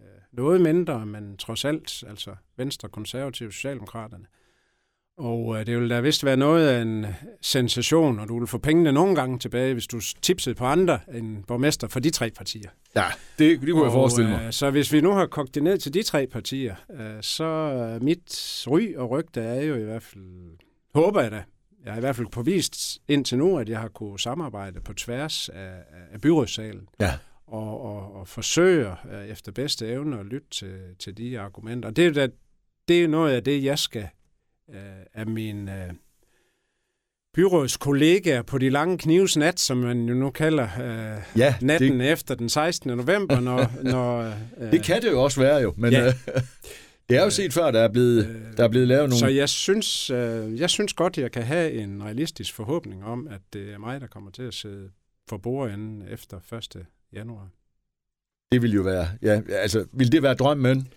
[0.02, 4.26] øh, noget mindre, men trods alt, altså Venstre, Konservative, Socialdemokraterne.
[5.18, 7.06] Og øh, det vil da vist være noget af en
[7.42, 11.44] sensation, og du vil få pengene nogle gange tilbage, hvis du tipsede på andre end
[11.44, 12.70] borgmester for de tre partier.
[12.96, 13.06] Ja,
[13.40, 14.46] det, det kunne jeg forestille mig.
[14.46, 17.44] Øh, så hvis vi nu har kogt det ned til de tre partier, øh, så
[17.44, 20.24] øh, mit ry og rygte er jo i hvert fald,
[20.96, 21.44] håber jeg da,
[21.86, 25.50] jeg har i hvert fald påvist indtil nu, at jeg har kunne samarbejde på tværs
[25.50, 25.74] af,
[26.14, 27.14] af byrådssalen Ja.
[27.48, 31.90] og, og, og forsøge øh, efter bedste evne at lytte til, til de argumenter.
[31.92, 32.28] Det er, da,
[32.88, 34.08] det er noget af det, jeg skal
[34.70, 34.80] øh,
[35.14, 35.94] af min øh,
[37.34, 42.12] byrådskollegaer på de lange knives nat, som man jo nu kalder øh, Ja, natten det,
[42.12, 42.98] efter den 16.
[42.98, 43.72] november, når...
[43.92, 46.14] når øh, det kan det jo også være jo, men Ja.
[47.10, 49.20] Det er jo set før, der er blevet, øh, der er blevet lavet nogle...
[49.20, 53.42] Så jeg synes, øh, jeg synes godt, jeg kan have en realistisk forhåbning om, at
[53.54, 54.92] det er mig, der kommer til at sidde
[55.30, 56.38] for bordenden efter
[56.78, 56.86] 1.
[57.14, 57.50] januar.
[58.52, 59.08] Det vil jo være...
[59.22, 60.88] Ja, altså, vil det være drømmen?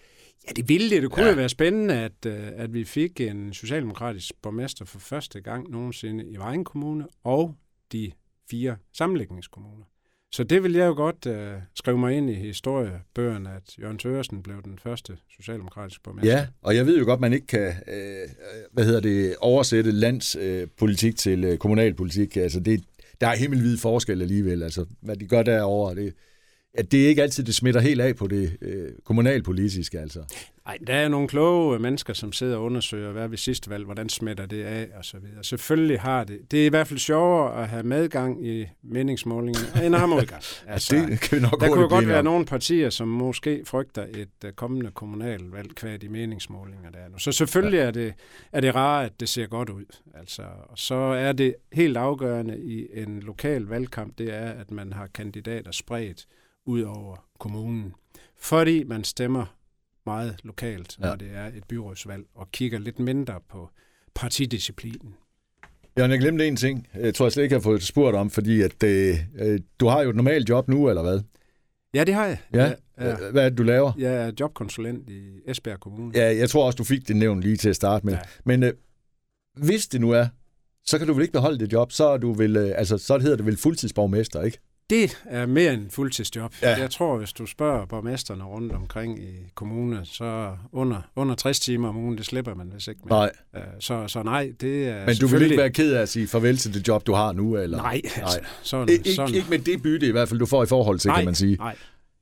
[0.49, 1.03] Ja, det ville det.
[1.03, 1.31] Det kunne Ja.
[1.31, 1.37] ja.
[1.37, 6.37] være spændende, at, øh, at vi fik en socialdemokratisk borgmester for første gang nogensinde i
[6.37, 7.55] Vejen Kommune og
[7.93, 8.13] de
[8.51, 9.85] fire sammenlægningskommuner.
[10.33, 14.43] Så det vil jeg jo godt øh, skrive mig ind i historiebøgerne, at Jørgen Tøresen
[14.43, 16.33] blev den første socialdemokratiske borgmester.
[16.33, 18.29] Ja, og jeg ved jo godt, man ikke kan øh,
[18.73, 22.37] hvad hedder det, oversætte landspolitik øh, politik til øh, kommunalpolitik.
[22.37, 22.85] Altså det,
[23.21, 24.63] der er himmelvid forskel alligevel.
[24.63, 26.15] Altså, hvad de gør derovre, det,
[26.79, 30.25] at det er ikke altid, det smitter helt af på det øh, kommunalpolitiske, altså.
[30.65, 34.09] Nej, der er nogle kloge mennesker, som sidder og undersøger, hvad ved sidste valg, hvordan
[34.09, 35.45] smitter det af, og så videre.
[35.45, 36.39] Selvfølgelig har det.
[36.51, 40.43] Det er i hvert fald sjovere at have medgang i meningsmålingerne, end at have modgang.
[40.67, 44.29] Altså, det kan vi nok der kunne godt være nogle partier, som måske frygter et
[44.45, 47.19] uh, kommende kommunalvalg kvad i meningsmålinger der nu.
[47.19, 47.85] Så selvfølgelig ja.
[47.85, 48.15] er, det,
[48.53, 49.85] er det rart, at det ser godt ud.
[50.15, 54.93] Altså, og så er det helt afgørende i en lokal valgkamp, det er, at man
[54.93, 56.27] har kandidater spredt
[56.69, 57.95] ud over kommunen.
[58.37, 59.57] Fordi man stemmer
[60.07, 61.17] meget lokalt, når ja.
[61.17, 63.71] det er et byrådsvalg, og kigger lidt mindre på
[64.15, 65.15] partidisciplinen.
[65.99, 66.89] Jørgen, jeg glemte en ting.
[66.95, 69.87] Jeg tror jeg slet ikke, jeg har fået spurgt om, fordi at, øh, øh, du
[69.87, 71.21] har jo et normalt job nu, eller hvad?
[71.95, 72.39] Ja, det har jeg.
[72.55, 72.73] Ja?
[73.01, 73.17] ja.
[73.31, 73.93] Hvad er det, du laver?
[73.99, 76.13] Jeg er jobkonsulent i Esbjerg Kommune.
[76.15, 78.13] Ja, jeg tror også, du fik det nævnt lige til at starte med.
[78.13, 78.21] Ja.
[78.45, 78.73] Men øh,
[79.57, 80.27] hvis det nu er,
[80.85, 83.19] så kan du vel ikke beholde det job, så, er du vel, øh, altså, så
[83.19, 84.59] hedder det vel fuldtidsborgmester, ikke?
[84.91, 86.53] Det er mere end fuldtidsjob.
[86.63, 86.79] Ja.
[86.81, 91.89] Jeg tror, hvis du spørger borgmesterne rundt omkring i kommunen, så under, under 60 timer
[91.89, 93.11] om ugen, det slipper man hvis ikke med.
[93.11, 93.31] Nej.
[93.57, 96.27] Øh, så, så nej, det er Men du vil ikke være ked af at sige
[96.29, 97.57] farvel til det job, du har nu?
[97.57, 97.77] Eller?
[97.79, 98.47] Nej, altså, nej.
[98.63, 99.35] Sådan, Ik- sådan.
[99.35, 101.35] Ikke med det bytte i hvert fald, du får i forhold til, nej, kan man
[101.35, 101.57] sige.
[101.57, 101.77] Nej,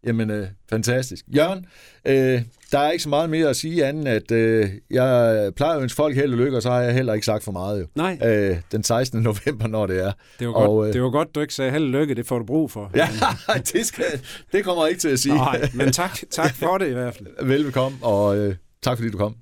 [0.07, 1.25] Jamen, øh, fantastisk.
[1.37, 1.67] Jørgen,
[2.05, 2.43] øh,
[2.73, 5.97] der er ikke så meget mere at sige andet, at øh, jeg plejer at ønske
[5.97, 7.81] folk held og lykke, og så har jeg heller ikke sagt for meget.
[7.81, 7.87] Jo.
[7.95, 8.19] Nej.
[8.25, 9.23] Øh, den 16.
[9.23, 10.13] november, når det er.
[10.39, 12.27] Det var, og, godt, øh, det var godt, du ikke sagde held og lykke, det
[12.27, 12.91] får du brug for.
[12.95, 13.09] Ja,
[13.73, 14.05] det, skal,
[14.53, 15.35] det kommer jeg ikke til at sige.
[15.35, 17.29] Nej, men tak, tak for det i hvert fald.
[17.49, 19.37] Velbekomme, og øh, tak fordi du kom.